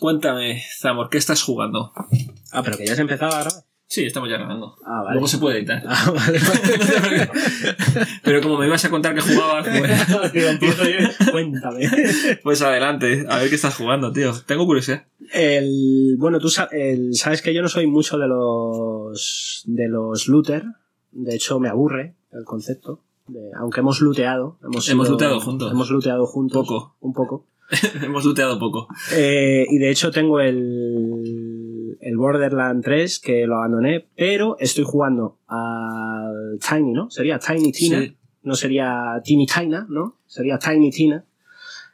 Cuéntame, 0.00 0.62
Zamor, 0.80 1.10
¿qué 1.10 1.18
estás 1.18 1.42
jugando? 1.42 1.92
Ah, 2.52 2.62
pero 2.64 2.76
que 2.78 2.86
ya 2.86 2.94
has 2.94 2.98
empezado 2.98 3.32
a 3.32 3.42
grabar. 3.42 3.52
Sí, 3.86 4.04
estamos 4.04 4.30
ya 4.30 4.36
grabando. 4.38 4.76
Ah, 4.86 5.02
vale. 5.02 5.14
Luego 5.14 5.26
se 5.28 5.38
puede 5.38 5.58
editar. 5.58 5.82
Ah, 5.86 6.12
vale, 6.14 6.38
vale. 6.38 7.30
Pero 8.22 8.40
como 8.40 8.56
me 8.56 8.66
ibas 8.68 8.84
a 8.84 8.88
contar 8.90 9.16
que 9.16 9.20
jugabas, 9.20 9.66
pues. 9.78 11.30
Cuéntame. 11.32 11.90
pues 12.44 12.62
adelante. 12.62 13.26
A 13.28 13.38
ver 13.38 13.48
qué 13.48 13.56
estás 13.56 13.74
jugando, 13.74 14.12
tío. 14.12 14.32
Tengo 14.46 14.64
curiosidad. 14.64 15.06
El, 15.32 16.14
bueno, 16.18 16.38
tú 16.38 16.48
sa- 16.50 16.68
el- 16.70 17.14
sabes 17.16 17.42
que 17.42 17.52
yo 17.52 17.62
no 17.62 17.68
soy 17.68 17.88
mucho 17.88 18.16
de 18.16 18.28
los 18.28 19.64
de 19.66 19.88
los 19.88 20.28
looter. 20.28 20.64
De 21.10 21.34
hecho, 21.34 21.58
me 21.58 21.68
aburre 21.68 22.14
el 22.32 22.44
concepto. 22.44 23.00
de- 23.26 23.50
aunque 23.58 23.80
hemos 23.80 24.00
looteado. 24.00 24.56
Hemos, 24.62 24.88
Hemos 24.88 25.06
sido- 25.08 25.18
looteado 25.18 25.40
juntos. 25.40 25.72
Hemos 25.72 25.90
looteado 25.90 26.26
juntos. 26.26 26.64
Poco. 26.64 26.96
Un 27.00 27.12
poco. 27.12 27.46
Hemos 28.02 28.24
looteado 28.24 28.58
poco. 28.58 28.88
Eh, 29.14 29.66
y 29.70 29.78
de 29.78 29.90
hecho 29.90 30.10
tengo 30.10 30.40
el, 30.40 31.96
el 32.00 32.16
Borderland 32.16 32.82
3 32.84 33.18
que 33.20 33.46
lo 33.46 33.56
abandoné, 33.56 34.06
pero 34.16 34.56
estoy 34.58 34.84
jugando 34.84 35.38
al 35.46 36.58
Tiny, 36.58 36.92
¿no? 36.92 37.10
Sería 37.10 37.38
Tiny 37.38 37.72
Tina. 37.72 38.00
Sí. 38.00 38.16
No 38.42 38.54
sería 38.54 39.20
Tiny 39.24 39.46
Tina, 39.46 39.86
¿no? 39.88 40.18
Sería 40.26 40.58
Tiny 40.58 40.90
Tina. 40.90 41.24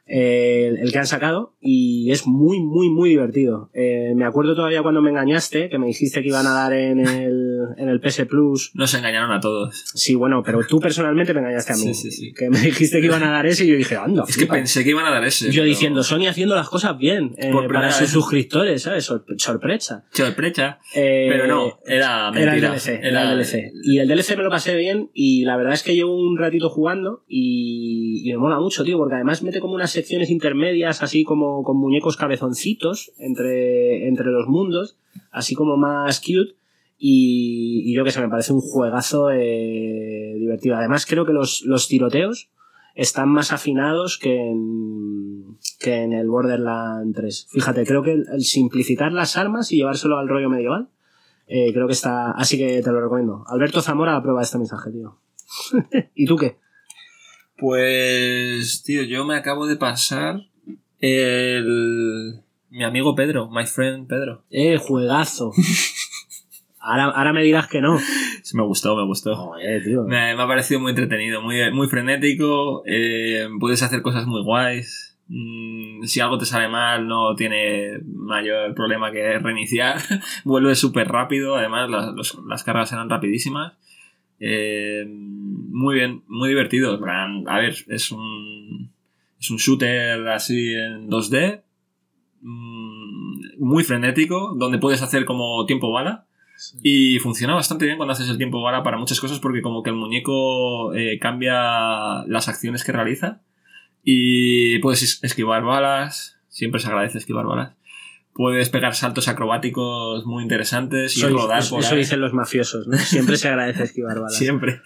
eh, 0.05 0.67
el, 0.69 0.77
el 0.77 0.91
que 0.91 0.99
han 0.99 1.07
sacado 1.07 1.53
y 1.69 2.11
es 2.11 2.25
muy, 2.25 2.61
muy, 2.61 2.89
muy 2.89 3.09
divertido. 3.09 3.69
Eh, 3.73 4.13
me 4.15 4.23
acuerdo 4.25 4.55
todavía 4.55 4.81
cuando 4.81 5.01
me 5.01 5.09
engañaste, 5.09 5.67
que 5.69 5.77
me 5.77 5.87
dijiste 5.87 6.21
que 6.21 6.29
iban 6.29 6.47
a 6.47 6.51
dar 6.53 6.71
en 6.71 6.99
el, 7.05 7.59
en 7.77 7.89
el 7.89 7.99
PS 7.99 8.25
Plus. 8.25 8.71
Nos 8.73 8.93
engañaron 8.93 9.31
a 9.31 9.41
todos. 9.41 9.83
Sí, 9.93 10.15
bueno, 10.15 10.43
pero 10.45 10.61
tú 10.65 10.79
personalmente 10.79 11.33
me 11.33 11.41
engañaste 11.41 11.73
a 11.73 11.75
mí. 11.75 11.81
Sí, 11.81 11.93
sí, 11.93 12.11
sí. 12.11 12.33
Que 12.33 12.49
me 12.49 12.59
dijiste 12.61 13.01
que 13.01 13.07
iban 13.07 13.23
a 13.23 13.31
dar 13.31 13.45
ese 13.45 13.65
y 13.65 13.67
yo 13.67 13.75
dije, 13.75 13.97
anda. 13.97 14.23
Es 14.23 14.29
que 14.35 14.41
flipa". 14.43 14.53
pensé 14.55 14.83
que 14.85 14.91
iban 14.91 15.05
a 15.05 15.11
dar 15.11 15.25
ese. 15.25 15.47
Yo 15.47 15.61
pero- 15.61 15.65
diciendo, 15.65 16.03
Sony 16.03 16.27
haciendo 16.29 16.55
las 16.55 16.69
cosas 16.69 16.97
bien 16.97 17.33
eh, 17.37 17.51
Por 17.51 17.67
para 17.71 17.91
sus 17.91 18.01
vez. 18.01 18.09
suscriptores, 18.11 18.81
¿sabes? 18.83 19.03
Sor- 19.03 19.25
sorpresa. 19.37 20.05
Sorpresa. 20.11 20.79
Eh, 20.95 21.27
Pero 21.29 21.47
no, 21.47 21.79
era 21.85 22.31
Era 22.35 22.53
el. 22.55 22.61
DLC, 22.61 22.87
era 23.03 23.23
el 23.31 23.37
DLC. 23.39 23.71
Y 23.83 23.99
el 23.99 24.07
DLC 24.07 24.37
me 24.37 24.43
lo 24.43 24.49
pasé 24.49 24.75
bien 24.77 25.09
y 25.13 25.43
la 25.43 25.57
verdad 25.57 25.73
es 25.73 25.83
que 25.83 25.95
llevo 25.95 26.15
un 26.15 26.37
ratito 26.37 26.69
jugando 26.69 27.23
y, 27.27 28.21
y 28.23 28.31
me 28.31 28.37
mola 28.37 28.59
mucho, 28.59 28.83
tío, 28.83 28.97
porque 28.97 29.15
además 29.15 29.43
mete 29.43 29.59
como 29.59 29.73
unas 29.73 29.91
secciones 29.91 30.29
intermedias, 30.29 31.03
así 31.03 31.23
como 31.23 31.56
con 31.63 31.77
muñecos 31.77 32.17
cabezoncitos 32.17 33.11
entre, 33.17 34.07
entre 34.07 34.27
los 34.27 34.47
mundos, 34.47 34.97
así 35.31 35.55
como 35.55 35.77
más 35.77 36.19
cute. 36.19 36.55
Y, 36.99 37.93
yo 37.93 38.03
que 38.03 38.11
sé, 38.11 38.21
me 38.21 38.29
parece 38.29 38.53
un 38.53 38.61
juegazo 38.61 39.29
eh, 39.31 40.35
divertido. 40.39 40.75
Además 40.75 41.05
creo 41.05 41.25
que 41.25 41.33
los, 41.33 41.61
los 41.63 41.87
tiroteos 41.87 42.49
están 42.95 43.29
más 43.29 43.51
afinados 43.51 44.17
que 44.17 44.35
en, 44.35 45.57
que 45.79 45.95
en 46.01 46.13
el 46.13 46.27
Borderland 46.27 47.15
3. 47.15 47.47
Fíjate, 47.51 47.85
creo 47.85 48.01
que 48.01 48.13
el, 48.13 48.25
el 48.33 48.41
simplificar 48.41 49.11
las 49.11 49.37
armas 49.37 49.71
y 49.71 49.77
llevárselo 49.77 50.17
al 50.17 50.27
rollo 50.27 50.49
medieval, 50.49 50.89
eh, 51.47 51.71
creo 51.73 51.87
que 51.87 51.93
está... 51.93 52.31
Así 52.31 52.57
que 52.57 52.81
te 52.81 52.91
lo 52.91 52.99
recomiendo. 52.99 53.45
Alberto 53.47 53.81
Zamora 53.81 54.15
aprueba 54.15 54.41
este 54.41 54.57
mensaje, 54.57 54.91
tío. 54.91 55.19
¿Y 56.15 56.25
tú 56.25 56.35
qué? 56.35 56.57
Pues, 57.57 58.83
tío, 58.83 59.03
yo 59.03 59.25
me 59.25 59.35
acabo 59.35 59.65
de 59.65 59.77
pasar 59.77 60.41
el... 60.99 62.41
Mi 62.69 62.83
amigo 62.83 63.15
Pedro, 63.15 63.49
my 63.49 63.65
friend 63.65 64.07
Pedro. 64.07 64.43
Eh, 64.51 64.77
juegazo. 64.77 65.51
Ahora, 66.79 67.05
ahora 67.05 67.33
me 67.33 67.43
dirás 67.43 67.67
que 67.67 67.81
no. 67.81 67.97
Sí, 68.43 68.55
me 68.55 68.63
gustó, 68.63 68.95
me 68.95 69.03
gustó. 69.05 69.35
Joder, 69.35 69.83
tío. 69.83 70.03
Me, 70.03 70.35
me 70.35 70.41
ha 70.41 70.47
parecido 70.47 70.79
muy 70.79 70.91
entretenido, 70.91 71.41
muy, 71.41 71.71
muy 71.71 71.87
frenético. 71.87 72.83
eh, 72.85 73.47
puedes 73.59 73.81
hacer 73.83 74.01
cosas 74.01 74.25
muy 74.27 74.41
guays. 74.43 75.17
Mm, 75.29 76.03
si 76.03 76.19
algo 76.21 76.37
te 76.37 76.45
sale 76.45 76.69
mal, 76.69 77.07
no 77.07 77.35
tiene 77.35 77.99
mayor 78.05 78.73
problema 78.75 79.11
que 79.11 79.39
reiniciar. 79.39 79.97
Vuelve 80.45 80.75
súper 80.75 81.07
rápido. 81.09 81.55
Además, 81.55 81.89
las, 81.89 82.13
los- 82.13 82.39
las 82.47 82.63
cargas 82.63 82.91
eran 82.93 83.09
rapidísimas. 83.09 83.73
Eh, 84.39 85.03
muy 85.07 85.95
bien, 85.95 86.23
muy 86.27 86.47
divertido. 86.49 86.99
A 87.47 87.57
ver, 87.59 87.75
es 87.87 88.11
un, 88.11 88.91
es 89.39 89.49
un 89.51 89.57
shooter 89.57 90.27
así 90.29 90.73
en 90.73 91.09
2D. 91.09 91.61
mm, 92.41 93.59
Muy 93.59 93.83
frenético, 93.83 94.53
donde 94.57 94.77
puedes 94.77 95.01
hacer 95.01 95.25
como 95.25 95.65
tiempo 95.65 95.91
bala. 95.91 96.25
Y 96.81 97.19
funciona 97.19 97.53
bastante 97.53 97.85
bien 97.85 97.97
cuando 97.97 98.13
haces 98.13 98.29
el 98.29 98.37
tiempo 98.37 98.61
bala 98.63 98.81
para 98.81 98.97
muchas 98.97 99.19
cosas 99.19 99.39
porque 99.39 99.61
como 99.61 99.83
que 99.83 99.91
el 99.91 99.95
muñeco 99.95 100.91
eh, 100.95 101.19
cambia 101.19 102.23
las 102.25 102.47
acciones 102.47 102.83
que 102.83 102.91
realiza 102.91 103.41
y 104.03 104.79
puedes 104.79 105.03
es- 105.03 105.23
esquivar 105.23 105.63
balas, 105.63 106.39
siempre 106.49 106.79
se 106.79 106.87
agradece 106.87 107.19
esquivar 107.19 107.45
balas. 107.45 107.73
Puedes 108.37 108.69
pegar 108.69 108.93
saltos 108.95 109.27
acrobáticos 109.27 110.25
muy 110.25 110.43
interesantes 110.43 111.17
y 111.17 111.21
rodar 111.23 111.63
por 111.69 111.79
eso 111.79 111.95
dicen 111.95 112.21
los 112.21 112.33
mafiosos, 112.33 112.87
¿no? 112.87 112.95
Siempre 112.97 113.35
se 113.37 113.47
agradece 113.47 113.83
esquivar 113.83 114.15
balas. 114.19 114.37
Siempre. 114.37 114.81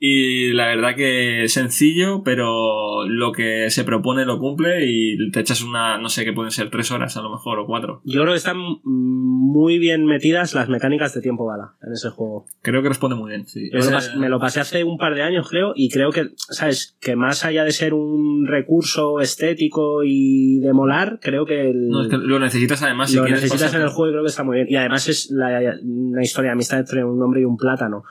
Y 0.00 0.52
la 0.52 0.66
verdad 0.66 0.96
que 0.96 1.44
es 1.44 1.52
sencillo, 1.52 2.22
pero 2.24 3.06
lo 3.06 3.32
que 3.32 3.70
se 3.70 3.84
propone 3.84 4.24
lo 4.26 4.38
cumple 4.38 4.84
y 4.86 5.30
te 5.30 5.40
echas 5.40 5.62
una, 5.62 5.98
no 5.98 6.08
sé, 6.08 6.24
que 6.24 6.32
pueden 6.32 6.50
ser 6.50 6.70
tres 6.70 6.90
horas 6.90 7.16
a 7.16 7.22
lo 7.22 7.30
mejor 7.30 7.58
o 7.60 7.66
cuatro. 7.66 8.02
Yo 8.04 8.20
creo 8.22 8.32
que 8.32 8.38
están 8.38 8.58
muy 8.84 9.78
bien 9.78 10.04
metidas 10.04 10.54
las 10.54 10.68
mecánicas 10.68 11.14
de 11.14 11.20
tiempo 11.22 11.46
bala 11.46 11.74
en 11.86 11.92
ese 11.92 12.10
juego. 12.10 12.46
Creo 12.62 12.82
que 12.82 12.88
responde 12.88 13.16
muy 13.16 13.30
bien, 13.30 13.46
sí. 13.46 13.70
Yo 13.72 13.78
me 14.18 14.28
lo 14.28 14.40
pasé 14.40 14.60
hace 14.60 14.84
un 14.84 14.98
par 14.98 15.14
de 15.14 15.22
años, 15.22 15.48
creo, 15.48 15.72
y 15.76 15.88
creo 15.88 16.10
que, 16.10 16.30
¿sabes? 16.36 16.96
Que 17.00 17.16
más 17.16 17.44
allá 17.44 17.64
de 17.64 17.70
ser 17.72 17.94
un 17.94 18.46
recurso 18.46 19.20
estético 19.20 20.02
y 20.04 20.58
de 20.60 20.72
molar, 20.72 21.18
creo 21.22 21.46
que 21.46 21.70
el- 21.70 21.88
No, 21.88 22.02
es 22.02 22.08
que 22.08 22.16
lo 22.18 22.38
necesitas 22.38 22.82
además 22.88 23.10
si 23.10 23.16
lo 23.16 23.24
quieres 23.24 23.42
necesitas 23.42 23.72
en 23.74 23.82
el 23.82 23.88
juego 23.88 24.08
y 24.08 24.12
creo 24.12 24.24
que 24.24 24.28
está 24.30 24.42
muy 24.42 24.56
bien. 24.56 24.66
Y 24.68 24.76
además 24.76 25.08
es 25.08 25.30
la, 25.30 25.60
historia 26.22 26.48
de 26.50 26.52
amistad 26.52 26.80
entre 26.80 27.04
un 27.04 27.22
hombre 27.22 27.40
y 27.40 27.44
un 27.44 27.56
plátano, 27.56 28.04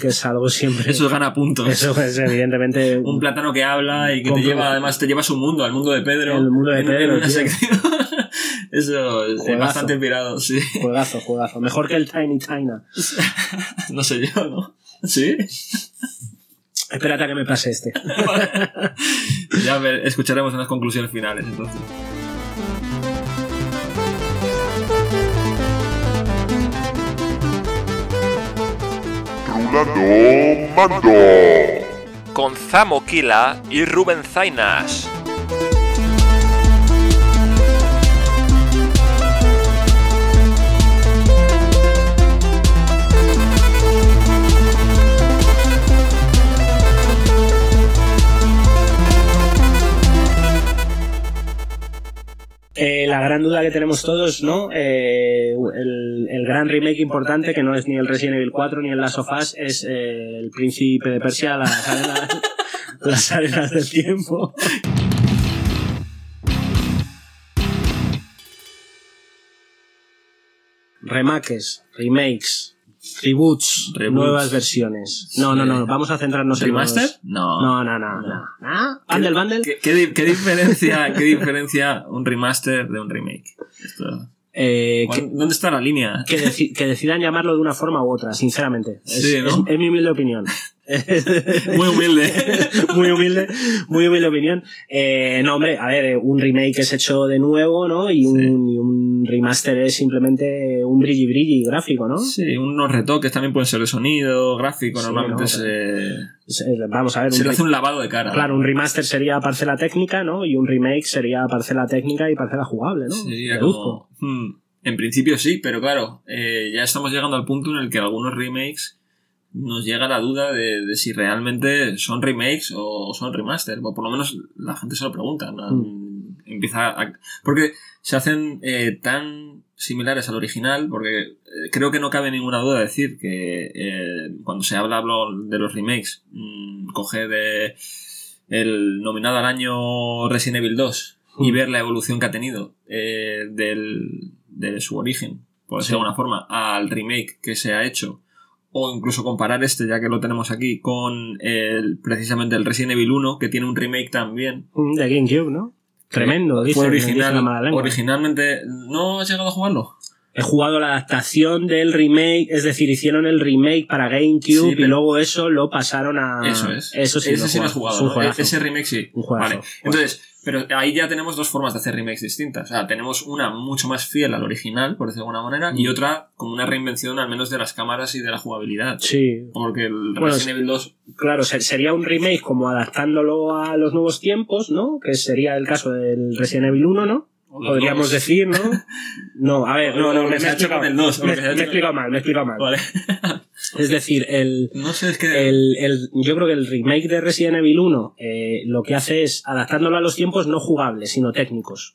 que 0.00 0.08
es 0.08 0.26
algo 0.26 0.48
siempre... 0.48 0.90
Eso 0.90 1.08
gana 1.08 1.32
puntos. 1.32 1.68
Eso 1.68 1.98
es 2.02 2.18
evidentemente... 2.18 2.98
Un 3.04 3.20
plátano 3.20 3.52
que 3.52 3.62
habla 3.64 4.12
y 4.14 4.22
que 4.22 4.32
te 4.32 4.40
lleva, 4.42 4.70
además 4.72 4.98
te 4.98 5.06
lleva 5.06 5.20
a 5.20 5.24
su 5.24 5.36
mundo, 5.36 5.64
al 5.64 5.72
mundo 5.72 5.92
de 5.92 6.02
Pedro. 6.02 6.36
El 6.36 6.50
mundo 6.50 6.70
de 6.70 6.80
en- 6.80 6.86
Pedro, 6.86 7.02
En 7.04 7.10
una 7.18 7.26
tío. 7.26 7.30
sección. 7.30 7.80
Eso 8.72 9.26
es 9.26 9.58
bastante 9.58 9.92
inspirado, 9.92 10.40
sí. 10.40 10.58
Juegazo, 10.80 11.20
juegazo. 11.20 11.60
Mejor 11.60 11.86
que 11.86 11.94
el 11.94 12.10
Tiny 12.10 12.38
China. 12.38 12.84
No 13.90 14.02
sé 14.02 14.20
yo, 14.26 14.44
¿no? 14.48 14.76
¿Sí? 15.04 15.36
Espérate 16.90 17.24
a 17.24 17.26
que 17.28 17.34
me 17.34 17.44
pase 17.44 17.70
este. 17.70 17.92
ya 19.64 19.78
ver- 19.78 20.06
escucharemos 20.06 20.54
unas 20.54 20.66
conclusiones 20.66 21.10
finales, 21.10 21.44
entonces. 21.46 21.80
Con 32.32 32.54
Zamo 32.54 33.04
Kila 33.04 33.60
y 33.70 33.84
Rubén 33.84 34.22
Zainas. 34.22 35.13
La 53.14 53.20
gran 53.20 53.42
duda 53.44 53.62
que 53.62 53.70
tenemos 53.70 54.02
todos, 54.02 54.42
¿no? 54.42 54.70
Eh, 54.72 55.52
el, 55.52 56.44
gran 56.44 56.68
remake 56.68 56.98
importante, 56.98 57.54
que 57.54 57.62
no 57.62 57.76
es 57.76 57.86
ni 57.86 57.96
el 57.96 58.08
Resident 58.08 58.36
Evil 58.36 58.50
4 58.50 58.82
ni 58.82 58.90
el 58.90 59.00
Last 59.00 59.18
of 59.18 59.28
Us, 59.30 59.54
es 59.56 59.84
eh, 59.84 60.40
el 60.40 60.50
Príncipe 60.50 61.10
de 61.10 61.20
Persia, 61.20 61.56
las 61.58 61.88
arenas, 61.88 62.28
las 63.00 63.30
arenas 63.30 63.70
del 63.70 63.88
tiempo. 63.88 64.52
Remakes, 71.02 71.84
remakes, 71.96 72.76
reboots, 73.22 73.92
Reboots. 73.94 74.14
nuevas 74.14 74.50
versiones. 74.52 75.34
No, 75.38 75.54
no, 75.54 75.64
no, 75.64 75.86
vamos 75.86 76.10
a 76.10 76.18
centrarnos 76.18 76.60
en 76.62 76.66
¿Remaster? 76.68 77.08
No. 77.22 77.60
No, 77.60 77.84
no, 77.84 77.98
no, 77.98 78.20
no. 78.22 78.44
¿Ah? 78.62 79.00
¿Bundle, 79.08 79.32
bundle? 79.32 79.62
¿Qué, 79.62 79.78
qué 79.82 79.94
di- 79.94 80.12
qué 80.12 80.24
diferencia, 80.24 81.12
¿Qué 81.14 81.24
diferencia 81.24 82.04
un 82.08 82.24
remaster 82.24 82.88
de 82.88 83.00
un 83.00 83.10
remake? 83.10 83.44
Esto- 83.84 84.28
Eh, 84.56 85.08
que- 85.12 85.22
¿Dónde 85.32 85.52
está 85.52 85.70
la 85.70 85.80
línea? 85.80 86.24
que, 86.28 86.38
deci- 86.40 86.72
que 86.76 86.86
decidan 86.86 87.20
llamarlo 87.20 87.54
de 87.56 87.60
una 87.60 87.74
forma 87.74 88.04
u 88.04 88.12
otra, 88.12 88.32
sinceramente. 88.34 89.00
Es, 89.04 89.22
Sí, 89.22 89.38
¿no? 89.42 89.48
es- 89.48 89.56
es 89.66 89.78
mi 89.78 89.88
humilde 89.88 90.10
opinión. 90.10 90.44
Muy 91.76 91.88
humilde. 91.88 92.30
muy 92.94 93.10
humilde, 93.10 93.48
muy 93.88 94.06
humilde 94.06 94.28
opinión. 94.28 94.62
Eh, 94.88 95.40
no, 95.42 95.54
hombre, 95.56 95.78
a 95.78 95.86
ver, 95.86 96.18
un 96.18 96.38
remake 96.38 96.78
es 96.78 96.92
hecho 96.92 97.24
de 97.24 97.38
nuevo, 97.38 97.88
¿no? 97.88 98.10
Y 98.10 98.26
un, 98.26 98.68
y 98.68 98.78
un 98.78 99.24
remaster 99.26 99.78
es 99.78 99.94
simplemente 99.94 100.84
un 100.84 100.98
brilli 100.98 101.26
brilli 101.26 101.64
gráfico, 101.64 102.06
¿no? 102.06 102.18
Sí, 102.18 102.56
unos 102.56 102.92
retoques 102.92 103.32
también 103.32 103.52
pueden 103.52 103.66
ser 103.66 103.80
de 103.80 103.86
sonido, 103.86 104.56
gráfico, 104.56 105.00
Sí, 105.00 105.06
normalmente 105.06 105.42
no, 105.42 105.48
se, 105.48 106.86
Vamos 106.90 107.16
a 107.16 107.22
ver, 107.22 107.32
se 107.32 107.40
un 107.40 107.46
le 107.46 107.50
hace 107.52 107.62
un 107.62 107.70
lavado 107.70 108.00
de 108.00 108.08
cara. 108.10 108.32
claro, 108.32 108.54
un 108.54 108.62
remaster 108.62 109.04
sería 109.04 109.40
parcela 109.40 109.76
técnica, 109.76 110.22
¿no? 110.22 110.44
Y 110.44 110.56
un 110.56 110.66
remake 110.66 111.04
sería 111.04 111.46
parcela 111.48 111.86
técnica 111.86 112.30
y 112.30 112.34
parcela 112.34 112.64
jugable, 112.64 113.06
¿no? 113.08 113.14
Sería 113.14 113.58
como, 113.58 114.10
hmm, 114.20 114.56
en 114.82 114.96
principio 114.96 115.38
sí, 115.38 115.58
pero 115.62 115.80
claro, 115.80 116.22
eh, 116.26 116.70
ya 116.74 116.82
estamos 116.82 117.10
llegando 117.10 117.36
al 117.36 117.46
punto 117.46 117.70
en 117.70 117.78
el 117.78 117.88
que 117.88 117.98
algunos 117.98 118.34
remakes 118.34 119.00
nos 119.54 119.84
llega 119.84 120.08
la 120.08 120.18
duda 120.20 120.52
de, 120.52 120.84
de 120.84 120.96
si 120.96 121.12
realmente 121.12 121.96
son 121.96 122.20
remakes 122.20 122.72
o 122.76 123.14
son 123.14 123.32
remaster. 123.32 123.78
O 123.82 123.94
por 123.94 124.04
lo 124.04 124.10
menos 124.10 124.36
la 124.56 124.76
gente 124.76 124.96
se 124.96 125.04
lo 125.04 125.12
pregunta. 125.12 125.50
¿no? 125.52 125.70
Mm. 125.70 126.36
Empieza 126.46 126.88
a- 126.90 127.12
porque 127.42 127.72
se 128.02 128.16
hacen 128.16 128.58
eh, 128.62 128.98
tan 129.02 129.62
similares 129.76 130.28
al 130.28 130.34
original, 130.36 130.88
porque 130.88 131.20
eh, 131.22 131.70
creo 131.72 131.90
que 131.90 132.00
no 132.00 132.10
cabe 132.10 132.30
ninguna 132.30 132.58
duda 132.60 132.80
decir 132.80 133.18
que 133.18 133.70
eh, 133.74 134.34
cuando 134.44 134.62
se 134.64 134.76
habla 134.76 135.02
de 135.46 135.58
los 135.58 135.72
remakes, 135.74 136.24
mm, 136.32 136.88
coge 136.92 137.26
de 137.28 137.74
el 138.48 139.00
nominado 139.00 139.38
al 139.38 139.46
año 139.46 140.28
Resident 140.28 140.58
Evil 140.64 140.76
2 140.76 141.18
y 141.38 141.50
Mm. 141.50 141.54
ver 141.54 141.68
la 141.70 141.78
evolución 141.80 142.20
que 142.20 142.26
ha 142.26 142.30
tenido 142.30 142.74
eh, 142.86 143.46
del, 143.50 144.32
de 144.48 144.80
su 144.80 144.96
origen, 144.98 145.40
por 145.66 145.80
decirlo 145.80 145.98
de 145.98 146.02
alguna 146.02 146.16
forma, 146.16 146.46
al 146.48 146.90
remake 146.90 147.38
que 147.42 147.56
se 147.56 147.72
ha 147.72 147.84
hecho, 147.84 148.20
o 148.76 148.92
incluso 148.92 149.22
comparar 149.22 149.62
este, 149.62 149.86
ya 149.86 150.00
que 150.00 150.08
lo 150.08 150.18
tenemos 150.18 150.50
aquí, 150.50 150.80
con 150.80 151.38
el, 151.40 151.98
precisamente 152.02 152.56
el 152.56 152.64
Resident 152.64 152.92
Evil 152.92 153.12
1, 153.12 153.38
que 153.38 153.48
tiene 153.48 153.68
un 153.68 153.76
remake 153.76 154.10
también. 154.10 154.66
Mm, 154.74 154.94
De 154.94 155.08
GameCube, 155.08 155.50
¿no? 155.50 155.72
Tremendo, 156.08 156.62
dice, 156.64 156.78
Fue 156.80 156.88
original, 156.88 157.72
originalmente, 157.72 158.62
¿no 158.66 159.20
has 159.20 159.30
llegado 159.30 159.48
a 159.48 159.52
jugarlo? 159.52 159.96
He 160.34 160.42
jugado 160.42 160.80
la 160.80 160.88
adaptación 160.88 161.68
del 161.68 161.92
remake, 161.92 162.48
es 162.50 162.64
decir, 162.64 162.90
hicieron 162.90 163.26
el 163.26 163.38
remake 163.38 163.86
para 163.88 164.08
GameCube 164.08 164.74
Sí, 164.74 164.74
y 164.76 164.84
luego 164.86 165.18
eso 165.18 165.48
lo 165.48 165.70
pasaron 165.70 166.18
a. 166.18 166.40
Eso 166.44 166.72
es. 166.72 166.92
Eso 166.94 167.20
sí, 167.20 167.30
Ese 167.30 167.42
lo 167.42 167.48
sí 167.48 167.58
lo 167.58 167.64
has 167.64 167.70
Es 167.70 167.74
jugado. 167.76 168.02
¿no? 168.02 168.10
juegazo. 168.10 168.42
Ese 168.42 168.58
remake 168.58 168.84
sí. 168.86 169.10
Un 169.12 169.22
juegazo. 169.22 169.50
Vale. 169.56 169.64
Entonces, 169.84 170.33
pero 170.44 170.64
ahí 170.76 170.92
ya 170.92 171.08
tenemos 171.08 171.36
dos 171.36 171.48
formas 171.48 171.72
de 171.72 171.78
hacer 171.80 171.94
remakes 171.94 172.20
distintas. 172.20 172.70
O 172.70 172.74
sea, 172.74 172.86
tenemos 172.86 173.22
una 173.22 173.50
mucho 173.50 173.88
más 173.88 174.06
fiel 174.06 174.34
al 174.34 174.42
original, 174.44 174.96
por 174.96 175.08
decirlo 175.08 175.24
de 175.26 175.30
alguna 175.36 175.42
manera, 175.50 175.72
Mm. 175.72 175.78
y 175.78 175.88
otra 175.88 176.30
como 176.36 176.52
una 176.52 176.66
reinvención 176.66 177.18
al 177.18 177.28
menos 177.28 177.50
de 177.50 177.58
las 177.58 177.72
cámaras 177.72 178.14
y 178.14 178.20
de 178.20 178.30
la 178.30 178.38
jugabilidad. 178.38 178.98
Sí, 179.00 179.48
Porque 179.52 179.86
el 179.86 180.12
Bueno, 180.12 180.26
Resident 180.26 180.56
Evil 180.58 180.66
2 180.66 180.96
claro, 181.16 181.42
se- 181.44 181.60
sería 181.60 181.92
un 181.94 182.04
remake 182.04 182.40
como 182.40 182.68
adaptándolo 182.68 183.56
a 183.56 183.76
los 183.76 183.92
nuevos 183.92 184.20
tiempos, 184.20 184.70
¿no? 184.70 184.98
Que 185.02 185.14
sería 185.14 185.56
el 185.56 185.66
caso 185.66 185.92
del 185.92 186.36
Resident 186.36 186.66
Evil 186.68 186.86
1, 186.86 187.06
¿no? 187.06 187.28
Podríamos 187.50 188.08
nuevos- 188.08 188.10
decir, 188.10 188.48
¿no? 188.48 188.58
No, 189.36 189.66
a 189.66 189.76
ver, 189.76 189.96
no, 189.96 190.12
no, 190.12 190.22
Lo 190.24 190.28
me, 190.28 190.36
que 190.36 190.42
me 190.42 190.48
explicado 190.50 190.82
dos, 190.94 191.22
he 191.22 191.52
explicado 191.62 191.92
mal, 191.92 192.10
me 192.10 192.16
he 192.16 192.20
explicado 192.20 192.46
mal. 192.46 192.58
Vale. 192.58 192.78
Es 193.78 193.88
decir, 193.88 194.26
el, 194.28 194.70
No 194.74 194.92
sé, 194.92 195.10
es 195.10 195.18
que. 195.18 195.48
el, 195.48 195.76
el- 195.78 196.08
yo 196.12 196.34
creo 196.36 196.46
que 196.46 196.52
el 196.54 196.66
remake 196.66 197.08
de 197.08 197.20
Resident 197.20 197.56
Evil 197.56 197.78
1 197.80 198.14
eh, 198.18 198.62
lo 198.66 198.82
que 198.82 198.94
hace 198.94 199.22
es 199.22 199.42
adaptándolo 199.46 199.96
a 199.96 200.00
los 200.00 200.16
tiempos 200.16 200.46
no 200.46 200.60
jugables, 200.60 201.10
sino 201.10 201.32
técnicos. 201.32 201.94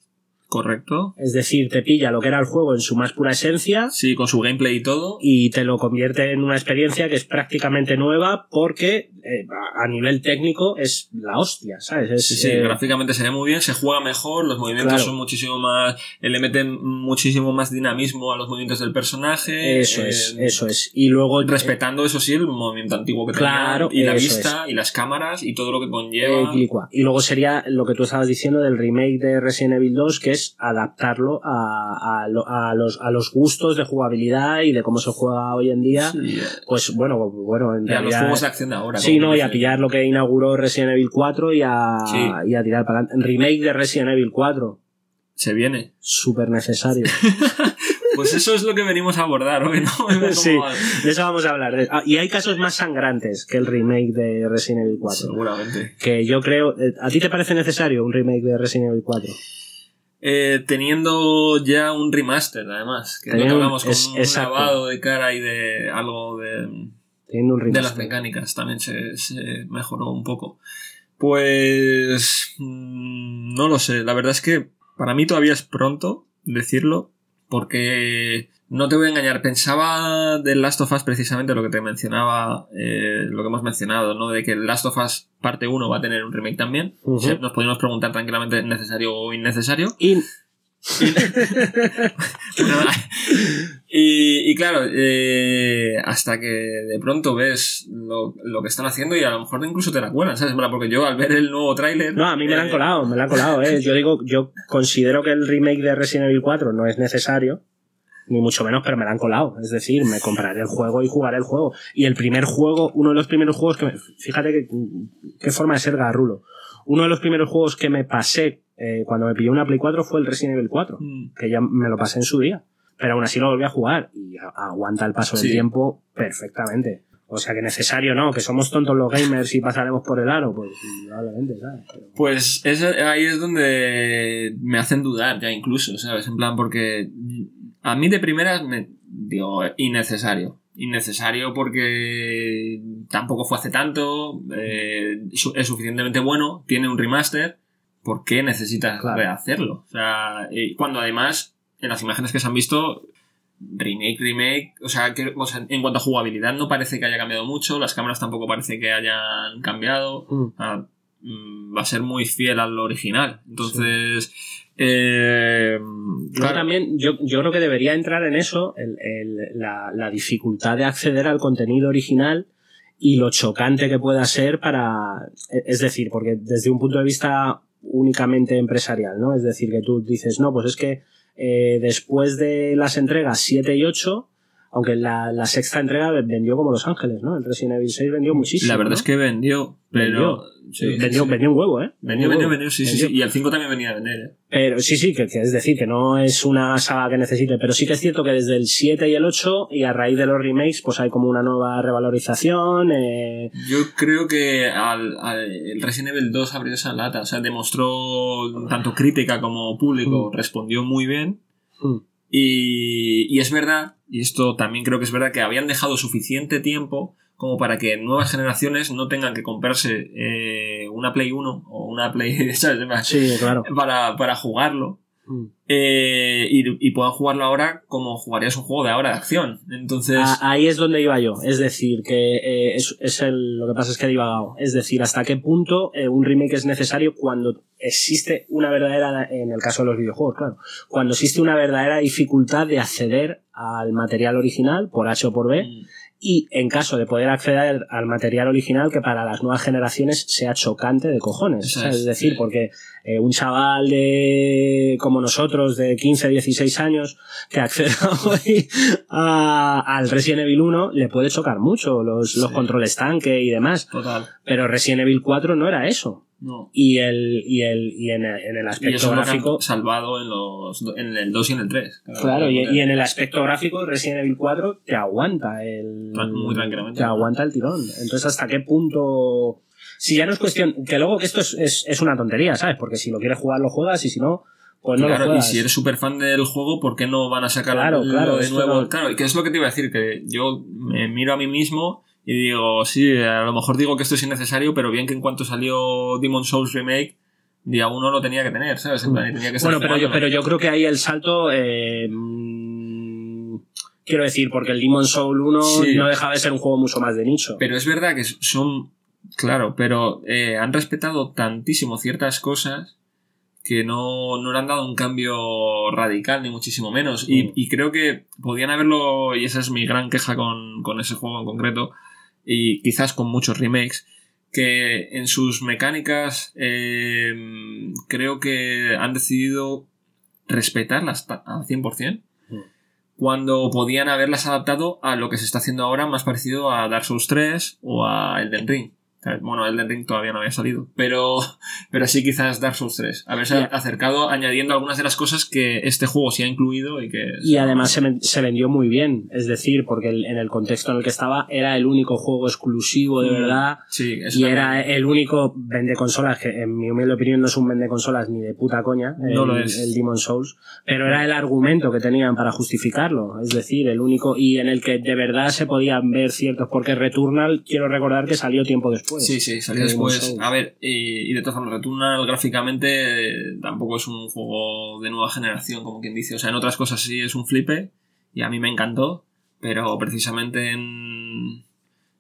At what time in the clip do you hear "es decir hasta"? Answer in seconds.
234.58-235.24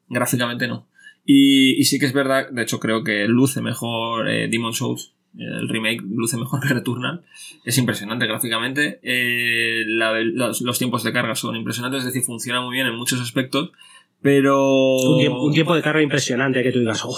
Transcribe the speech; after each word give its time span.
gráficamente 0.07 0.67
no. 0.67 0.87
Y, 1.25 1.79
y 1.79 1.83
sí 1.85 1.99
que 1.99 2.07
es 2.07 2.13
verdad, 2.13 2.49
de 2.49 2.63
hecho 2.63 2.79
creo 2.79 3.03
que 3.03 3.27
luce 3.27 3.61
mejor 3.61 4.27
eh, 4.29 4.47
Demon 4.49 4.73
Souls. 4.73 5.13
El 5.37 5.69
remake 5.69 6.01
luce 6.09 6.37
mejor 6.37 6.59
que 6.59 6.73
Returnal. 6.73 7.23
Es 7.63 7.77
impresionante 7.77 8.25
gráficamente. 8.25 8.99
Eh, 9.03 9.83
la- 9.85 10.19
los, 10.19 10.61
los 10.61 10.79
tiempos 10.79 11.03
de 11.03 11.13
carga 11.13 11.35
son 11.35 11.55
impresionantes, 11.55 11.99
es 11.99 12.05
decir, 12.07 12.23
funciona 12.23 12.61
muy 12.61 12.73
bien 12.73 12.87
en 12.87 12.95
muchos 12.95 13.21
aspectos. 13.21 13.71
Pero. 14.21 14.97
Un 14.97 15.19
tiempo, 15.19 15.43
un 15.43 15.53
tiempo 15.53 15.75
de 15.75 15.81
carga 15.81 16.01
impresionante 16.01 16.61
que 16.61 16.71
tú 16.71 16.79
digas, 16.79 17.01
"Oh, 17.05 17.17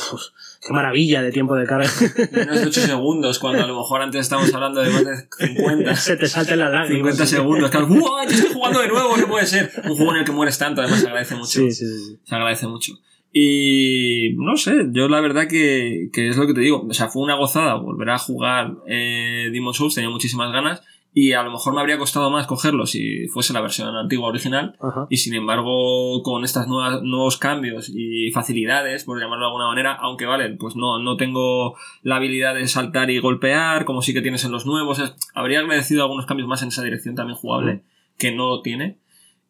qué 0.62 0.72
maravilla 0.72 1.22
de 1.24 1.31
tiempo 1.31 1.55
de 1.55 1.65
carga. 1.65 1.89
Menos 2.31 2.62
de 2.62 2.67
8 2.67 2.81
segundos, 2.81 3.39
cuando 3.39 3.63
a 3.63 3.67
lo 3.67 3.77
mejor 3.77 4.01
antes 4.01 4.22
estábamos 4.22 4.53
hablando 4.53 4.81
de 4.81 4.89
más 4.91 5.05
de 5.05 5.48
50. 5.48 5.96
se 5.96 6.17
te 6.17 6.27
salten 6.27 6.60
las 6.60 6.72
lágrimas. 6.72 7.15
50 7.15 7.25
segundos. 7.25 7.72
Claro, 7.72 7.88
¡Uah! 7.89 8.25
Yo 8.25 8.31
estoy 8.31 8.53
jugando 8.53 8.81
de 8.81 8.88
nuevo, 8.88 9.17
no 9.17 9.27
puede 9.27 9.48
ser. 9.48 9.72
Un 9.84 9.96
juego 9.96 10.12
en 10.13 10.20
el 10.20 10.25
que 10.25 10.31
mueres 10.31 10.58
tanto, 10.58 10.81
además 10.81 11.01
se 11.01 11.08
agradece 11.08 11.36
mucho. 11.36 11.48
Sí, 11.48 11.72
sí, 11.72 11.86
sí. 11.86 12.20
Se 12.24 12.36
agradece 12.36 12.67
mucho. 12.67 12.93
Y 13.34 14.36
no 14.36 14.58
sé, 14.58 14.74
yo 14.91 15.08
la 15.08 15.22
verdad 15.22 15.48
que, 15.48 16.10
que 16.12 16.27
es 16.29 16.38
lo 16.38 16.46
que 16.46 16.53
te 16.53 16.60
digo. 16.62 16.86
O 16.88 16.93
sea, 16.93 17.08
fue 17.08 17.24
una 17.24 17.36
gozada 17.36 17.75
volver 17.75 18.10
a 18.10 18.17
jugar 18.20 18.74
eh, 18.88 19.50
Demon 19.51 19.74
Souls, 19.74 19.96
tenía 19.96 20.10
muchísimas 20.10 20.51
ganas. 20.51 20.81
Y 21.13 21.34
a 21.34 21.44
lo 21.44 21.51
mejor 21.51 21.74
me 21.74 21.82
habría 21.82 21.98
costado 21.98 22.30
más 22.32 22.48
cogerlo 22.48 22.86
si 22.86 23.27
fuese 23.27 23.51
la 23.51 23.60
versión 23.60 23.94
antigua 23.98 24.30
original. 24.30 24.77
Ajá. 24.80 25.08
Y 25.10 25.18
sin 25.18 25.34
embargo, 25.34 26.24
con 26.24 26.46
estos 26.46 26.68
nuevos 26.68 27.38
cambios 27.38 27.91
y 27.94 28.32
facilidades, 28.32 29.03
por 29.03 29.20
llamarlo 29.20 29.44
de 29.46 29.50
alguna 29.50 29.68
manera, 29.68 29.94
aunque 29.94 30.25
vale, 30.25 30.51
pues 30.56 30.77
no, 30.77 31.00
no 31.00 31.18
tengo 31.18 31.75
la 32.01 32.15
habilidad 32.15 32.56
de 32.56 32.65
saltar 32.68 33.10
y 33.10 33.20
golpear, 33.20 33.84
como 33.84 34.01
sí 34.01 34.13
que 34.13 34.22
tienes 34.22 34.46
en 34.46 34.51
los 34.53 34.65
nuevos. 34.65 35.00
Es- 35.00 35.13
habría 35.34 35.60
agradecido 35.60 36.03
algunos 36.03 36.25
cambios 36.25 36.48
más 36.48 36.62
en 36.62 36.70
esa 36.70 36.82
dirección 36.84 37.13
también 37.15 37.36
jugable, 37.38 37.84
que 38.18 38.32
no 38.32 38.62
tiene. 38.62 38.98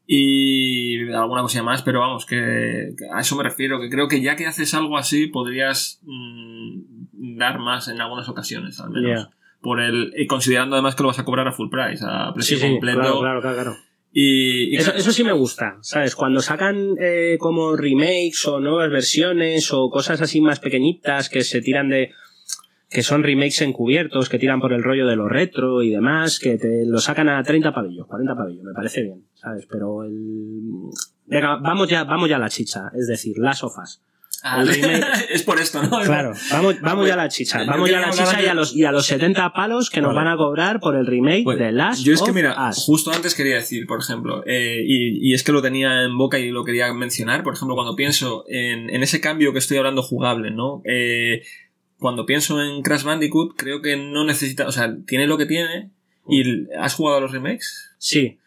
Y 0.08 1.10
alguna 1.14 1.42
cosilla 1.44 1.64
más, 1.64 1.84
pero 1.84 2.00
vamos, 2.00 2.26
que, 2.26 2.96
que 2.98 3.06
a 3.16 3.22
eso 3.22 3.36
me 3.36 3.44
refiero, 3.44 3.80
que 3.80 3.90
creo 3.90 4.08
que 4.08 4.22
ya 4.22 4.36
que 4.36 4.46
haces 4.48 4.74
algo 4.74 4.98
así, 4.98 5.28
podrías 5.28 6.02
mm, 6.04 7.38
dar 7.38 7.60
más 7.60 7.88
en 7.88 8.02
algunas 8.02 8.28
ocasiones, 8.28 8.80
al 8.80 8.90
menos. 8.90 9.30
Ya. 9.30 9.38
Por 9.62 9.80
el, 9.80 10.12
y 10.18 10.26
considerando 10.28 10.76
además 10.76 10.96
que 10.96 11.04
lo 11.04 11.08
vas 11.10 11.20
a 11.20 11.24
cobrar 11.26 11.48
a 11.48 11.52
full 11.52 11.70
price, 11.70 12.04
a 12.08 12.34
precio 12.34 12.58
Sí, 12.58 12.68
completo. 12.68 13.00
claro, 13.00 13.20
claro, 13.20 13.42
claro, 13.42 13.56
claro. 13.56 13.78
Y, 14.12 14.74
y 14.74 14.78
Eso, 14.78 14.94
eso 14.94 15.12
sí 15.12 15.24
me 15.24 15.32
gusta, 15.32 15.78
¿sabes? 15.82 16.16
Cuando 16.16 16.42
sacan 16.42 16.96
eh, 17.00 17.38
como 17.40 17.76
remakes 17.78 18.46
o 18.48 18.60
nuevas 18.60 18.90
versiones 18.90 19.72
o 19.72 19.90
cosas 19.90 20.20
así 20.22 20.42
más 20.42 20.60
pequeñitas 20.60 21.30
que 21.30 21.44
se 21.44 21.62
tiran 21.62 21.88
de... 21.90 22.12
que 22.90 23.04
son 23.04 23.24
remakes 23.24 23.62
encubiertos, 23.62 24.28
que 24.28 24.38
tiran 24.40 24.60
por 24.60 24.74
el 24.74 24.84
rollo 24.84 25.08
de 25.08 25.16
lo 25.16 25.30
retro 25.30 25.82
y 25.84 25.92
demás, 25.92 26.40
que 26.40 26.58
te 26.58 26.86
lo 26.86 27.00
sacan 27.00 27.30
a 27.30 27.42
30 27.42 27.74
pavillos, 27.74 28.06
40 28.08 28.36
pavillos, 28.36 28.64
me 28.66 28.74
parece 28.74 29.04
bien, 29.04 29.24
¿sabes? 29.36 29.66
Pero 29.72 30.04
el... 30.04 30.90
Venga, 31.28 31.58
vamos 31.62 31.88
ya, 31.88 32.04
vamos 32.04 32.28
ya 32.28 32.36
a 32.36 32.40
la 32.40 32.50
chicha, 32.50 32.92
es 32.94 33.08
decir, 33.08 33.38
las 33.38 33.60
sofás. 33.60 34.02
Ah, 34.44 34.64
es 35.30 35.44
por 35.44 35.60
esto, 35.60 35.84
¿no? 35.84 36.02
Claro, 36.02 36.34
vamos, 36.52 36.82
vamos 36.82 37.08
ya 37.08 37.14
a 37.14 37.18
la 37.18 37.30
chicha. 37.30 37.64
Vamos 37.64 37.90
ya 37.90 38.00
a 38.00 38.08
la 38.08 38.12
chicha 38.12 38.42
y 38.42 38.48
a 38.48 38.54
los, 38.54 38.76
y 38.76 38.84
a 38.86 38.92
los 38.92 39.06
70 39.06 39.54
palos 39.54 39.90
que 39.90 40.02
nos 40.02 40.16
Vale. 40.16 40.26
van 40.26 40.34
a 40.34 40.38
cobrar 40.38 40.80
por 40.80 40.96
el 40.96 41.06
remake 41.06 41.44
Pues, 41.44 41.60
de 41.60 41.72
Last 41.72 42.04
Yo 42.04 42.14
es 42.14 42.22
que, 42.22 42.32
mira, 42.32 42.70
Us. 42.70 42.84
justo 42.86 43.12
antes 43.12 43.36
quería 43.36 43.56
decir, 43.56 43.86
por 43.86 44.00
ejemplo, 44.00 44.44
eh, 44.48 44.82
y, 44.86 45.30
y 45.30 45.34
es 45.34 45.44
que 45.44 45.52
lo 45.52 45.62
tenía 45.62 46.04
en 46.04 46.18
boca 46.18 46.40
y 46.40 46.50
lo 46.50 46.64
quería 46.64 46.92
mencionar, 46.94 47.44
por 47.44 47.54
ejemplo, 47.54 47.76
cuando 47.76 47.96
pienso 47.96 48.46
en, 48.48 48.90
en 48.90 49.04
ese 49.04 49.22
cambio 49.22 49.54
que 49.54 49.60
estoy 49.60 49.78
hablando 49.78 50.02
jugable, 50.02 50.52
¿no? 50.52 50.82
Eh, 50.86 51.44
cuando 52.00 52.26
pienso 52.26 52.62
en 52.64 52.82
Crash 52.82 53.04
Bandicoot, 53.04 53.56
creo 53.56 53.82
que 53.82 53.96
no 53.96 54.24
necesita, 54.26 54.68
o 54.68 54.72
sea, 54.72 54.96
tiene 55.06 55.28
lo 55.28 55.38
que 55.38 55.46
tiene. 55.46 55.92
¿Y 56.28 56.68
has 56.80 56.94
jugado 56.96 57.18
a 57.18 57.22
los 57.22 57.32
remakes? 57.32 57.92
Sí, 57.98 58.40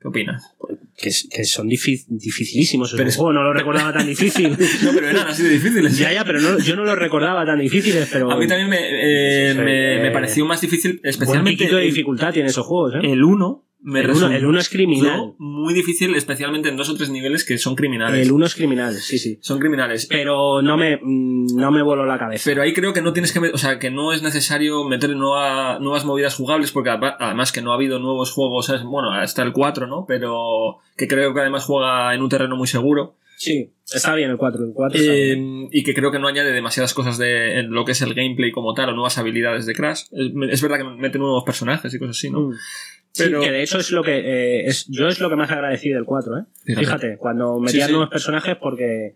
¿Qué 0.00 0.08
opinas? 0.08 0.54
Que, 0.96 1.10
que 1.30 1.44
son 1.44 1.68
difi- 1.68 2.04
dificilísimos. 2.08 2.92
Pero 2.96 3.08
es- 3.08 3.18
no 3.18 3.32
lo 3.32 3.52
recordaba 3.52 3.92
tan 3.92 4.06
difícil. 4.14 4.50
No, 4.82 4.92
pero 4.94 5.08
eran 5.08 5.28
así 5.28 5.42
de 5.42 5.50
difíciles. 5.50 5.98
ya, 5.98 6.12
ya, 6.12 6.24
pero 6.24 6.40
no, 6.40 6.58
yo 6.58 6.76
no 6.76 6.84
lo 6.84 6.94
recordaba 6.94 7.44
tan 7.44 7.58
difíciles, 7.60 8.08
pero... 8.12 8.30
A 8.30 8.36
mí 8.36 8.46
también 8.46 8.68
me, 8.68 8.78
eh, 8.80 9.54
me, 9.54 10.00
me 10.02 10.10
pareció 10.10 10.44
más 10.46 10.60
difícil, 10.60 11.00
Buen 11.02 11.10
especialmente 11.10 11.58
piquito 11.58 11.76
de 11.76 11.84
dificultad 11.84 12.32
tiene 12.32 12.48
esos 12.48 12.66
juegos, 12.66 12.94
¿eh? 12.94 13.12
el 13.12 13.22
1. 13.22 13.64
Me 13.86 14.00
El 14.00 14.10
uno- 14.12 14.28
el 14.28 14.46
uno 14.46 14.58
es 14.58 14.70
criminal. 14.70 15.34
muy 15.36 15.74
difícil, 15.74 16.14
especialmente 16.14 16.70
en 16.70 16.76
dos 16.78 16.88
o 16.88 16.94
tres 16.94 17.10
niveles 17.10 17.44
que 17.44 17.58
son 17.58 17.74
criminales. 17.76 18.26
El 18.26 18.32
1 18.32 18.46
es 18.46 18.54
criminal, 18.54 18.94
sí, 18.94 19.18
sí. 19.18 19.38
Son 19.42 19.58
criminales. 19.58 20.06
Pero 20.06 20.62
no 20.62 20.78
me, 20.78 20.96
mm, 21.02 21.54
no 21.54 21.70
me 21.70 21.82
voló 21.82 22.06
la 22.06 22.18
cabeza. 22.18 22.44
Pero 22.46 22.62
ahí 22.62 22.72
creo 22.72 22.94
que 22.94 23.02
no 23.02 23.12
tienes 23.12 23.32
que, 23.32 23.40
o 23.40 23.58
sea, 23.58 23.78
que 23.78 23.90
no 23.90 24.14
es 24.14 24.22
necesario 24.22 24.84
meter 24.84 25.14
nueva- 25.14 25.78
nuevas 25.80 26.06
movidas 26.06 26.34
jugables 26.34 26.72
porque 26.72 26.88
además- 26.90 27.52
que 27.52 27.60
no 27.60 27.72
ha 27.72 27.74
habido 27.74 27.98
nuevos 27.98 28.32
juegos, 28.32 28.72
bueno, 28.86 29.12
hasta 29.12 29.42
el 29.42 29.52
4, 29.52 29.86
¿no? 29.86 30.06
Pero 30.08 30.78
que 30.96 31.06
creo 31.06 31.34
que 31.34 31.40
además 31.40 31.64
juega 31.66 32.14
en 32.14 32.22
un 32.22 32.30
terreno 32.30 32.56
muy 32.56 32.66
seguro 32.66 33.16
Sí, 33.36 33.72
está 33.92 34.14
bien 34.14 34.30
el 34.30 34.36
4. 34.36 34.64
El 34.64 34.72
4 34.72 34.98
está 35.00 35.12
bien. 35.12 35.64
eh, 35.64 35.68
y 35.72 35.82
que 35.82 35.94
creo 35.94 36.10
que 36.12 36.18
no 36.18 36.28
añade 36.28 36.52
demasiadas 36.52 36.94
cosas 36.94 37.18
de 37.18 37.58
en 37.58 37.70
lo 37.70 37.84
que 37.84 37.92
es 37.92 38.02
el 38.02 38.14
gameplay 38.14 38.50
como 38.52 38.74
tal 38.74 38.90
o 38.90 38.92
nuevas 38.92 39.18
habilidades 39.18 39.66
de 39.66 39.74
Crash. 39.74 40.02
Es, 40.12 40.32
es 40.50 40.62
verdad 40.62 40.78
que 40.78 40.84
meten 40.84 41.20
nuevos 41.20 41.44
personajes 41.44 41.92
y 41.92 41.98
cosas 41.98 42.16
así, 42.16 42.30
¿no? 42.30 42.40
Mm. 42.48 42.52
Sí, 43.12 43.24
Pero- 43.24 43.40
que 43.40 43.50
de 43.52 43.62
hecho 43.62 43.78
es 43.78 43.90
lo 43.92 44.02
que 44.02 44.16
eh, 44.18 44.66
es, 44.66 44.86
yo 44.88 45.06
es 45.08 45.20
lo 45.20 45.30
que 45.30 45.36
más 45.36 45.50
agradecí 45.50 45.88
del 45.90 46.04
4, 46.04 46.38
¿eh? 46.38 46.42
Fíjate. 46.64 46.84
Fíjate, 46.86 47.16
cuando 47.18 47.58
metían 47.60 47.86
sí. 47.86 47.92
nuevos 47.92 48.10
personajes 48.10 48.56
porque 48.60 49.14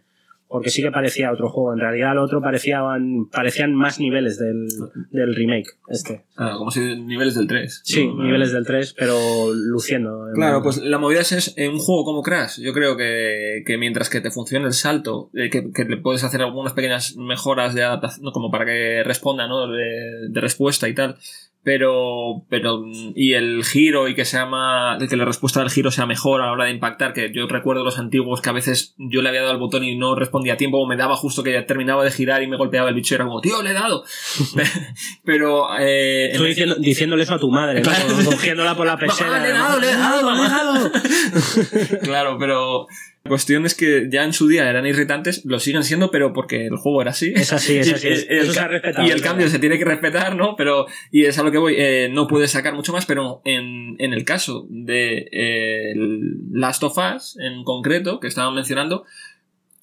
porque 0.49 0.71
sí 0.71 0.83
que 0.83 0.91
parecía 0.91 1.31
otro 1.31 1.51
juego. 1.51 1.75
En 1.75 1.81
realidad 1.81 2.13
el 2.13 2.19
otro 2.19 2.41
parecían, 2.41 3.27
parecían 3.31 3.75
más 3.75 4.01
niveles 4.01 4.39
del, 4.39 4.67
del 5.11 5.35
remake, 5.35 5.69
este. 5.89 6.25
Ah, 6.37 6.55
como 6.57 6.71
si 6.71 6.81
niveles 7.03 7.35
del 7.35 7.47
3. 7.47 7.81
Sí, 7.85 8.07
¿no? 8.07 8.23
niveles 8.25 8.53
del 8.53 8.65
3, 8.65 8.95
pero 8.99 9.17
luciendo. 9.53 10.29
en- 10.29 10.35
Claro, 10.35 10.63
pues 10.63 10.79
la 10.79 10.99
movida 10.99 11.21
es, 11.21 11.55
en 11.57 11.73
un 11.73 11.79
juego 11.79 12.05
como 12.05 12.23
Crash. 12.23 12.61
Yo 12.61 12.73
creo 12.73 12.97
que, 12.97 13.63
que 13.67 13.77
mientras 13.79 14.09
que 14.09 14.21
te 14.21 14.31
funcione 14.31 14.67
el 14.67 14.73
salto, 14.73 15.31
eh, 15.35 15.51
que, 15.51 15.71
que 15.73 15.85
le 15.85 15.97
puedes 15.99 16.25
hacer 16.25 16.41
algunas 16.43 16.73
pequeñas 16.73 17.17
mejoras 17.17 17.75
de 17.75 17.85
adaptación, 17.85 18.31
como 18.33 18.51
para 18.51 18.65
que 18.65 19.03
responda, 19.05 19.47
¿no? 19.49 19.67
De, 19.71 20.29
de 20.31 20.41
respuesta 20.41 20.89
y 20.89 20.95
tal. 20.95 21.17
Pero, 21.65 22.45
pero, 22.49 22.83
y 23.15 23.35
el 23.35 23.65
giro 23.65 24.09
y 24.09 24.15
que 24.15 24.25
sea 24.25 24.47
más, 24.47 25.03
que 25.07 25.17
la 25.17 25.25
respuesta 25.25 25.61
del 25.61 25.71
giro 25.71 25.91
sea 25.91 26.07
mejor 26.07 26.41
a 26.41 26.47
la 26.47 26.53
hora 26.53 26.65
de 26.65 26.71
impactar, 26.71 27.13
que 27.13 27.31
yo 27.35 27.47
recuerdo 27.47 27.85
los 27.85 27.99
antiguos 27.99 28.41
que 28.41 28.49
a 28.49 28.53
veces 28.53 28.95
yo 28.97 29.23
le 29.23 29.29
había 29.29 29.41
dado 29.41 29.53
al 29.53 29.59
botón 29.59 29.85
y 29.85 29.97
no 29.97 30.15
respondía 30.15 30.55
a 30.55 30.57
tiempo, 30.57 30.79
o 30.79 30.87
me 30.87 30.97
daba 30.97 31.17
justo 31.17 31.43
que 31.43 31.53
ya 31.53 31.67
terminaba 31.67 32.05
de 32.05 32.11
girar 32.11 32.43
y 32.43 32.47
me 32.47 32.57
golpeaba 32.57 32.89
el 32.89 32.95
bicho 32.95 33.15
y 33.15 33.17
era 33.17 33.25
como, 33.25 33.41
tío, 33.41 33.61
le 33.63 33.71
he 33.71 33.75
dado. 33.75 34.05
pero, 35.25 35.69
eh, 35.79 36.33
Tú 36.37 36.45
diciendo, 36.45 36.77
diciéndole 36.79 37.25
eso 37.25 37.35
a 37.35 37.39
tu 37.39 37.51
madre, 37.51 37.81
¿no? 37.81 37.91
Claro. 37.91 38.07
cogiéndola 38.25 38.77
por 38.77 38.87
la 38.87 38.97
pechera. 38.99 39.31
Mamá, 39.31 39.43
le 39.43 39.49
he 39.49 39.53
dado, 39.53 39.81
le 39.81 39.91
he 39.91 39.97
dado, 39.97 40.33
le 40.33 40.47
he 40.47 40.49
dado. 40.49 40.91
claro, 42.03 42.37
pero 42.39 42.87
cuestión 43.29 43.65
es 43.67 43.75
que 43.75 44.09
ya 44.11 44.25
en 44.25 44.33
su 44.33 44.49
día 44.49 44.69
eran 44.69 44.87
irritantes, 44.87 45.45
lo 45.45 45.61
siguen 45.61 45.85
siendo, 45.85 46.11
pero 46.11 46.33
porque 46.33 46.67
el 46.67 46.77
juego 46.77 47.03
era 47.03 47.11
así. 47.13 47.33
Es 47.37 47.53
así, 47.53 47.79
es 47.79 47.93
así. 47.93 48.09
el- 48.09 48.13
Eso 48.15 48.27
el 48.31 48.53
se 48.53 48.59
ha 48.61 48.63
ca- 48.63 48.69
respetado. 48.69 49.07
Y 49.07 49.11
el 49.11 49.21
cambio 49.21 49.49
se 49.49 49.59
tiene 49.59 49.79
que 49.79 49.85
respetar, 49.85 50.35
¿no? 50.35 50.57
Pero, 50.57 50.87
y 51.13 51.25
es 51.25 51.39
a 51.39 51.43
lo 51.43 51.53
que 51.53 51.59
voy, 51.59 51.75
eh, 51.79 52.09
no 52.11 52.27
puedes 52.27 52.51
sacar 52.51 52.75
mucho 52.75 52.93
más, 52.93 53.07
pero 53.07 53.43
en, 53.45 53.97
en 53.99 54.13
el 54.13 54.25
caso 54.25 54.67
de 54.71 55.29
eh, 55.31 55.95
Last 56.53 56.83
of 56.83 56.97
Us, 56.99 57.37
en 57.39 57.63
concreto, 57.65 58.19
que 58.21 58.27
estaban 58.29 58.55
mencionando, 58.55 59.05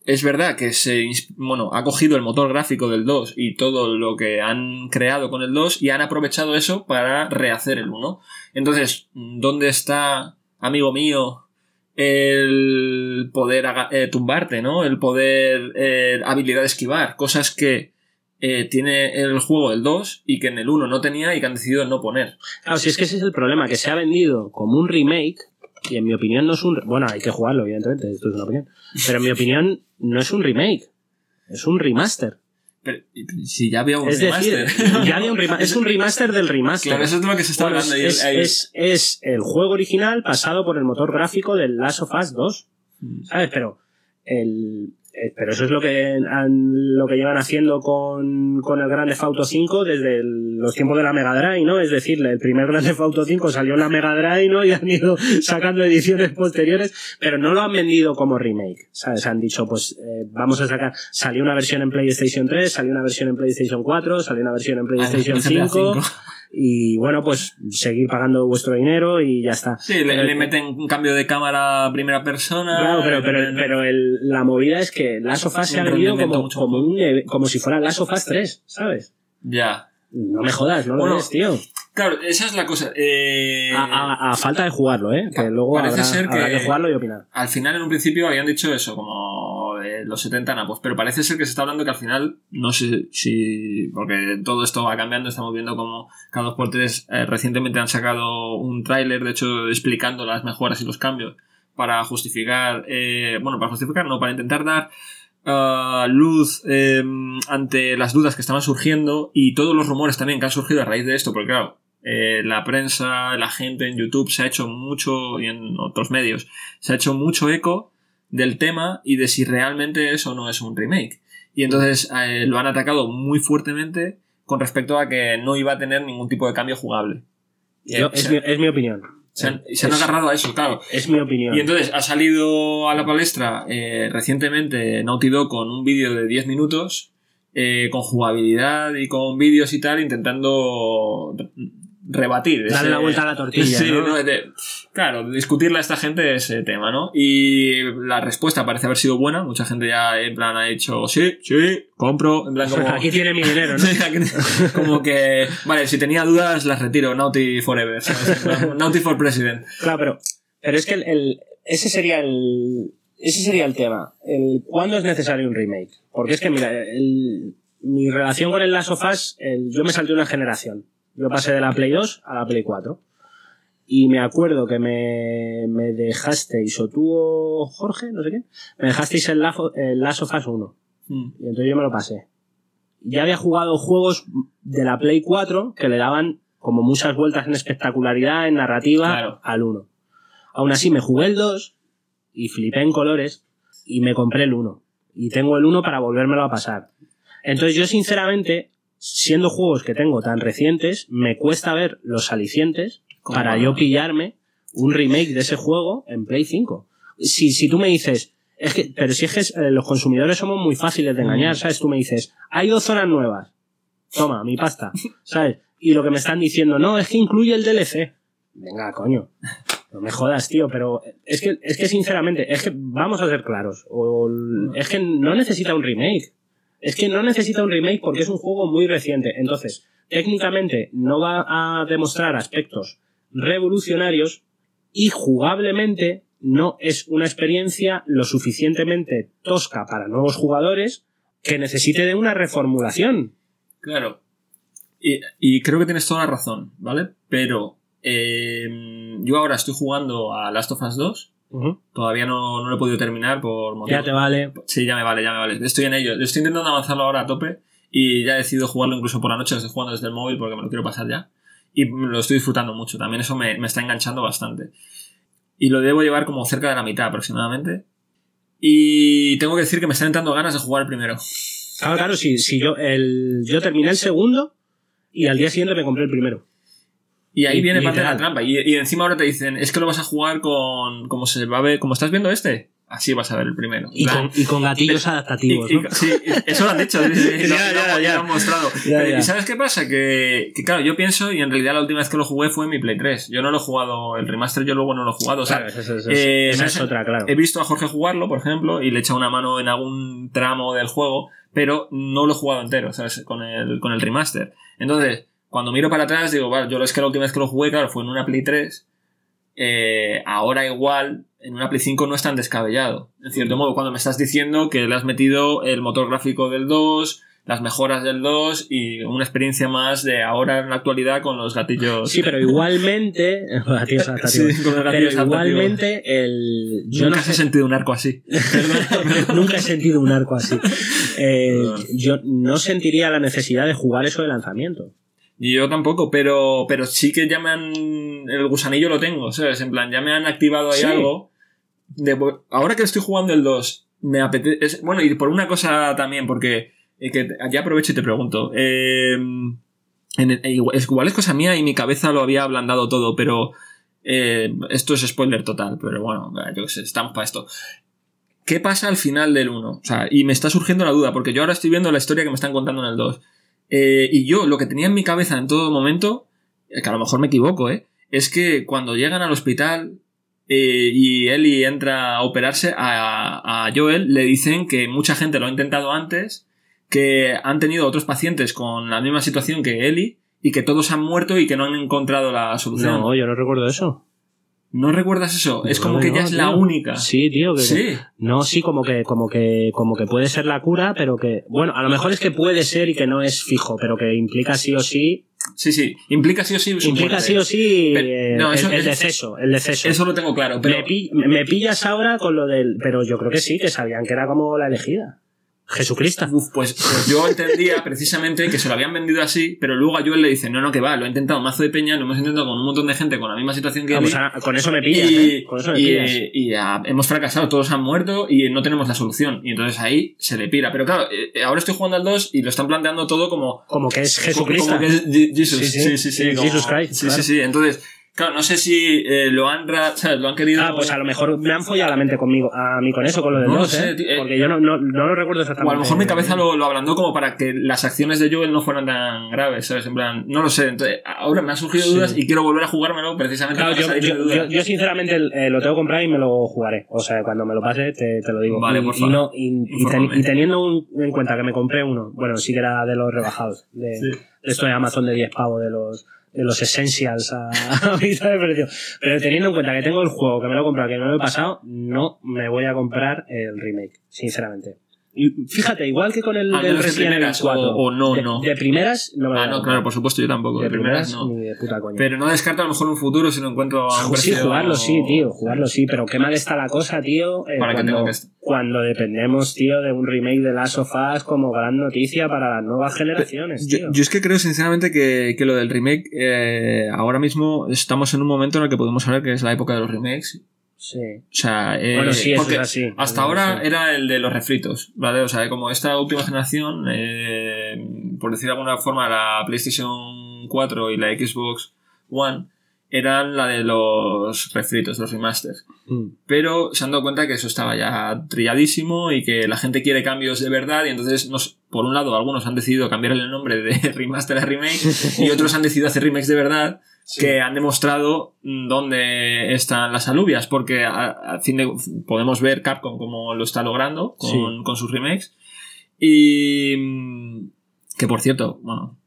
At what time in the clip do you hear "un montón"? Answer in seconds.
412.59-412.87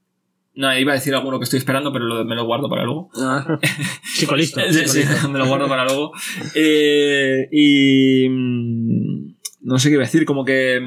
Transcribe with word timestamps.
no, 0.54 0.76
iba 0.76 0.92
a 0.92 0.96
decir 0.96 1.14
alguno 1.14 1.38
que 1.38 1.44
estoy 1.44 1.58
esperando, 1.58 1.92
pero 1.92 2.04
lo- 2.06 2.24
me 2.24 2.34
lo 2.34 2.44
guardo 2.44 2.68
para 2.68 2.82
luego. 2.84 3.10
Ah. 3.16 3.58
Chico 4.16 4.34
listo. 4.34 4.60
Sí, 4.70 4.88
sí, 4.88 5.02
me 5.30 5.38
lo 5.38 5.46
guardo 5.46 5.68
para 5.68 5.84
luego. 5.84 6.10
Eh, 6.56 7.48
y. 7.52 8.28
mm, 8.28 9.34
No 9.60 9.78
sé 9.78 9.88
qué 9.88 9.94
iba 9.94 10.02
a 10.02 10.06
decir, 10.06 10.24
como 10.24 10.44
que. 10.44 10.80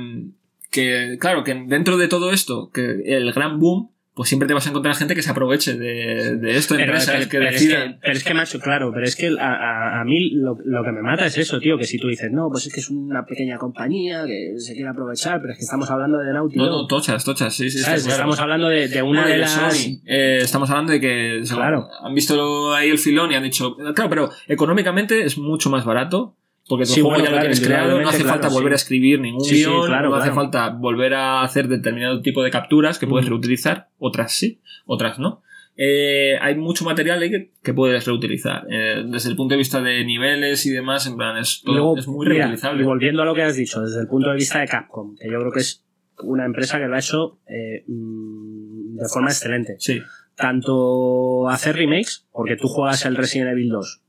Que, 0.71 1.17
claro, 1.21 1.43
que 1.45 1.53
dentro 1.67 1.97
de 1.97 2.07
todo 2.09 2.31
esto, 2.31 2.69
que 2.73 3.01
el 3.05 3.31
gran 3.33 3.59
boom, 3.59 3.91
pues 4.13 4.27
siempre 4.27 4.45
te 4.47 4.53
vas 4.53 4.65
a 4.67 4.69
encontrar 4.71 4.93
gente 4.95 5.15
que 5.15 5.21
se 5.21 5.29
aproveche 5.31 5.75
de, 5.77 6.35
de 6.37 6.57
esto, 6.57 6.75
Pero, 6.75 6.85
empresas 6.85 7.15
pero- 7.15 7.29
que 7.29 7.37
pero 7.37 7.49
es 7.49 7.61
que, 7.67 7.95
pero 8.01 8.13
es 8.13 8.23
que, 8.25 8.33
macho, 8.33 8.59
claro, 8.59 8.91
pero 8.93 9.05
es 9.05 9.15
que 9.15 9.27
a, 9.39 9.53
a- 9.53 10.01
a 10.01 10.03
mí 10.03 10.31
lo, 10.31 10.57
lo 10.65 10.83
que 10.83 10.91
me 10.91 11.01
mata 11.01 11.25
es 11.25 11.37
eso, 11.37 11.59
tío, 11.59 11.77
que 11.77 11.85
si 11.85 11.97
tú 11.97 12.09
dices, 12.09 12.29
no, 12.31 12.49
pues 12.49 12.67
es 12.67 12.73
que 12.73 12.81
es 12.81 12.89
una 12.89 13.25
pequeña 13.25 13.57
compañía 13.57 14.25
que 14.25 14.55
se 14.57 14.73
quiere 14.73 14.89
aprovechar, 14.89 15.39
pero 15.39 15.53
es 15.53 15.59
que 15.59 15.63
estamos 15.63 15.89
hablando 15.89 16.17
de 16.17 16.33
Naughty 16.33 16.57
No, 16.57 16.65
no, 16.65 16.87
tochas, 16.87 17.23
tochas, 17.23 17.55
sí, 17.55 17.69
sí, 17.71 17.81
claro. 17.83 17.97
Estamos 17.97 18.39
hablando 18.39 18.67
de, 18.67 18.87
de 18.89 19.01
una 19.01 19.25
de 19.25 19.37
las... 19.37 19.87
Eh, 20.05 20.39
estamos 20.41 20.69
hablando 20.69 20.91
de 20.91 20.99
que 20.99 21.41
Claro. 21.49 21.87
han 22.03 22.13
visto 22.13 22.73
ahí 22.73 22.89
el 22.89 22.97
filón 22.97 23.31
y 23.31 23.35
han 23.35 23.43
dicho, 23.43 23.75
claro, 23.95 24.09
pero 24.09 24.29
económicamente 24.47 25.23
es 25.23 25.37
mucho 25.37 25.69
más 25.69 25.85
barato. 25.85 26.35
Porque 26.67 26.85
tu 26.85 26.91
Sí, 26.91 27.01
juego 27.01 27.09
bueno, 27.15 27.25
ya 27.25 27.29
lo 27.31 27.35
claro, 27.35 27.41
tienes 27.49 27.67
creado, 27.67 28.01
no 28.01 28.07
hace 28.09 28.17
claro, 28.19 28.29
falta 28.33 28.49
sí. 28.49 28.55
volver 28.55 28.71
a 28.71 28.75
escribir 28.75 29.19
ningún 29.19 29.43
Sí, 29.43 29.55
sí, 29.55 29.65
guion, 29.65 29.87
claro, 29.87 30.09
no 30.09 30.15
hace 30.15 30.31
falta 30.31 30.69
volver 30.69 31.13
a 31.15 31.41
hacer 31.41 31.67
determinado 31.67 32.21
tipo 32.21 32.43
de 32.43 32.51
capturas 32.51 32.97
que 32.99 33.07
puedes 33.07 33.25
Mm. 33.27 33.29
reutilizar, 33.31 33.89
otras 33.97 34.33
sí, 34.33 34.61
otras 34.85 35.19
no. 35.19 35.41
Eh, 35.75 36.37
hay 36.39 36.55
mucho 36.55 36.85
material 36.85 37.21
ahí 37.21 37.31
que, 37.31 37.51
que 37.63 37.73
puedes 37.73 38.05
reutilizar. 38.05 38.67
Eh, 38.69 39.03
desde 39.07 39.29
el 39.29 39.35
punto 39.35 39.53
de 39.53 39.57
vista 39.57 39.81
de 39.81 40.03
niveles 40.05 40.65
y 40.65 40.69
demás, 40.69 41.07
en 41.07 41.17
plan, 41.17 41.37
es, 41.37 41.61
todo- 41.63 41.73
Luego, 41.75 41.97
es 41.97 42.07
muy 42.07 42.27
mira, 42.27 42.39
reutilizable. 42.45 42.83
y 42.83 42.85
volviendo 42.85 43.21
a 43.23 43.25
lo 43.25 43.33
que 43.33 43.41
has 43.43 43.55
dicho, 43.55 43.81
desde 43.81 44.01
el 44.01 44.07
punto 44.07 44.29
de 44.29 44.35
vista 44.35 44.59
de 44.59 44.67
Capcom, 44.67 45.15
que 45.15 45.31
yo 45.31 45.39
creo 45.39 45.51
que 45.51 45.61
es 45.61 45.83
una 46.23 46.45
empresa 46.45 46.77
que 46.77 46.85
lo 46.85 46.95
ha 46.95 46.99
hecho 46.99 47.39
eh, 47.47 47.83
mm, 47.87 48.97
de 48.97 49.07
forma 49.11 49.29
excelente. 49.29 49.75
Sí, 49.79 49.99
Tanto 50.35 51.47
hacer 51.49 51.75
remakes, 51.75 52.27
porque 52.31 52.55
tú 52.57 52.67
juegas 52.67 53.05
el 53.05 53.15
Resident 53.15 53.51
Evil 53.51 53.69
2. 53.69 54.01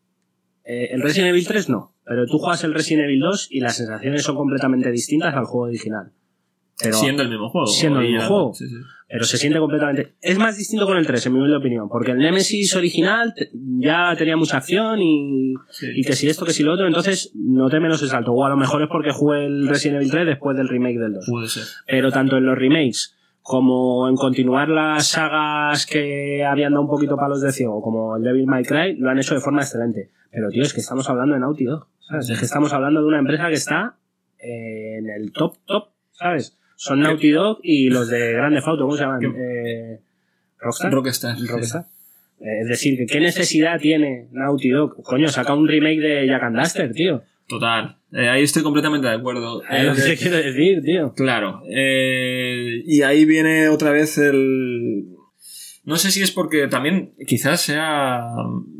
Eh, 0.65 0.89
el 0.93 1.03
Resident 1.03 1.31
Evil 1.31 1.47
3 1.47 1.69
no, 1.69 1.95
pero 2.05 2.27
tú 2.27 2.39
juegas 2.39 2.63
el 2.65 2.73
Resident 2.75 3.05
Evil 3.05 3.21
2 3.21 3.49
y 3.51 3.61
las 3.61 3.77
sensaciones 3.77 4.23
son 4.23 4.37
completamente 4.37 4.91
distintas 4.91 5.35
al 5.35 5.45
juego 5.45 5.67
original. 5.67 6.13
Pero, 6.81 6.97
siendo 6.97 7.23
el 7.23 7.29
mismo 7.29 7.49
juego. 7.51 7.67
siendo 7.67 8.01
el 8.01 8.09
mismo 8.13 8.27
juego. 8.27 8.55
sí, 8.55 8.67
sí. 8.67 8.75
pero 9.09 9.25
se 9.25 9.37
siente 9.37 9.59
completamente... 9.59 10.15
Es 10.21 10.39
más 10.39 10.57
distinto 10.57 10.87
con 10.87 10.97
el 10.97 11.07
3, 11.07 11.27
en 11.27 11.33
mi 11.33 11.39
humilde 11.39 11.57
opinión, 11.59 11.89
porque 11.89 12.13
el 12.13 12.19
Nemesis 12.19 12.75
original 12.75 13.35
ya 13.79 14.15
tenía 14.17 14.37
mucha 14.37 14.57
acción 14.57 15.01
y, 15.01 15.55
Sí. 15.71 15.87
y 15.95 16.03
que 16.03 16.15
si 16.15 16.29
esto, 16.29 16.45
que 16.45 16.53
si 16.53 16.63
lo 16.63 16.73
otro, 16.73 16.87
entonces 16.87 17.31
noté 17.35 17.79
menos 17.79 18.03
el 18.03 18.09
salto. 18.09 18.33
O 18.33 18.45
a 18.45 18.49
lo 18.49 18.57
mejor 18.57 18.83
es 18.83 18.89
porque 18.89 19.13
jugué 19.13 19.45
el 19.45 19.69
Resident 19.69 20.01
Evil 20.01 20.11
3 20.11 20.27
después 20.27 20.57
del 20.57 20.69
remake 20.69 20.99
del 20.99 21.13
2. 21.13 21.27
Puede 21.29 21.49
ser. 21.49 21.65
Pero 21.87 22.11
tanto 22.11 22.37
en 22.39 22.47
los 22.47 22.57
remakes 22.59 23.15
como 23.43 24.09
en 24.09 24.15
continuar 24.17 24.69
las 24.69 25.09
sagas 25.09 25.85
que 25.87 26.45
habían 26.45 26.73
dado 26.73 26.83
un 26.83 26.89
poquito 26.91 27.17
palos 27.17 27.41
de 27.43 27.53
ciego, 27.53 27.83
como 27.83 28.17
el 28.17 28.23
Devil 28.23 28.47
May 28.47 28.63
Cry, 28.65 28.97
lo 28.97 29.11
han 29.11 29.19
hecho 29.19 29.35
de 29.35 29.41
forma 29.41 29.63
excelente. 29.63 30.11
Pero 30.31 30.49
tío, 30.49 30.63
es 30.63 30.73
que 30.73 30.81
estamos 30.81 31.09
hablando 31.11 31.35
de 31.35 31.41
Naughty 31.41 31.65
Dog, 31.65 31.87
¿sabes? 32.09 32.31
Es 32.31 32.39
que 32.39 32.45
estamos 32.45 32.73
hablando 32.73 33.01
de 33.01 33.07
una 33.07 33.19
empresa 33.19 33.49
que 33.49 33.55
está 33.55 33.97
en 34.39 35.11
el 35.11 35.33
top, 35.33 35.57
top, 35.67 35.89
¿sabes? 36.13 36.57
Son 36.77 37.01
Naughty 37.01 37.31
Dog 37.31 37.59
y 37.63 37.91
los 37.91 38.09
de 38.09 38.33
Grande 38.33 38.61
Auto, 38.65 38.85
¿cómo 38.85 38.97
se 38.97 39.03
llaman? 39.03 39.23
Eh, 39.25 40.01
Rockstar. 40.59 40.93
Rockstar. 40.93 41.37
Rockstar. 41.49 41.85
Eh, 42.41 42.61
Es 42.63 42.69
decir, 42.69 43.07
¿qué 43.07 43.21
necesidad 43.21 43.79
tiene 43.79 44.29
Naughty 44.33 44.71
Dog? 44.71 45.03
Coño, 45.03 45.29
saca 45.29 45.55
un 45.55 45.69
remake 45.69 46.01
de 46.01 46.27
Jack 46.27 46.43
and 46.45 46.59
Duster, 46.59 46.93
tío. 46.93 47.23
Total. 47.53 47.99
Eh, 48.13 48.31
ahí 48.31 48.43
estoy 48.43 48.63
completamente 48.63 49.07
de 49.09 49.13
acuerdo. 49.13 49.63
Es 49.69 49.85
lo 49.85 49.95
que 49.95 50.17
quiero 50.17 50.39
decir, 50.39 50.83
tío. 50.83 51.13
Claro. 51.13 51.63
eh, 51.69 52.83
y 52.87 53.03
ahí 53.03 53.27
viene 53.27 53.69
otra 53.69 53.91
vez 53.91 54.17
el. 54.17 55.05
No 55.85 55.97
sé 55.97 56.11
si 56.11 56.23
es 56.23 56.31
porque 56.31 56.67
también 56.69 57.13
quizás 57.27 57.61
sea 57.61 58.25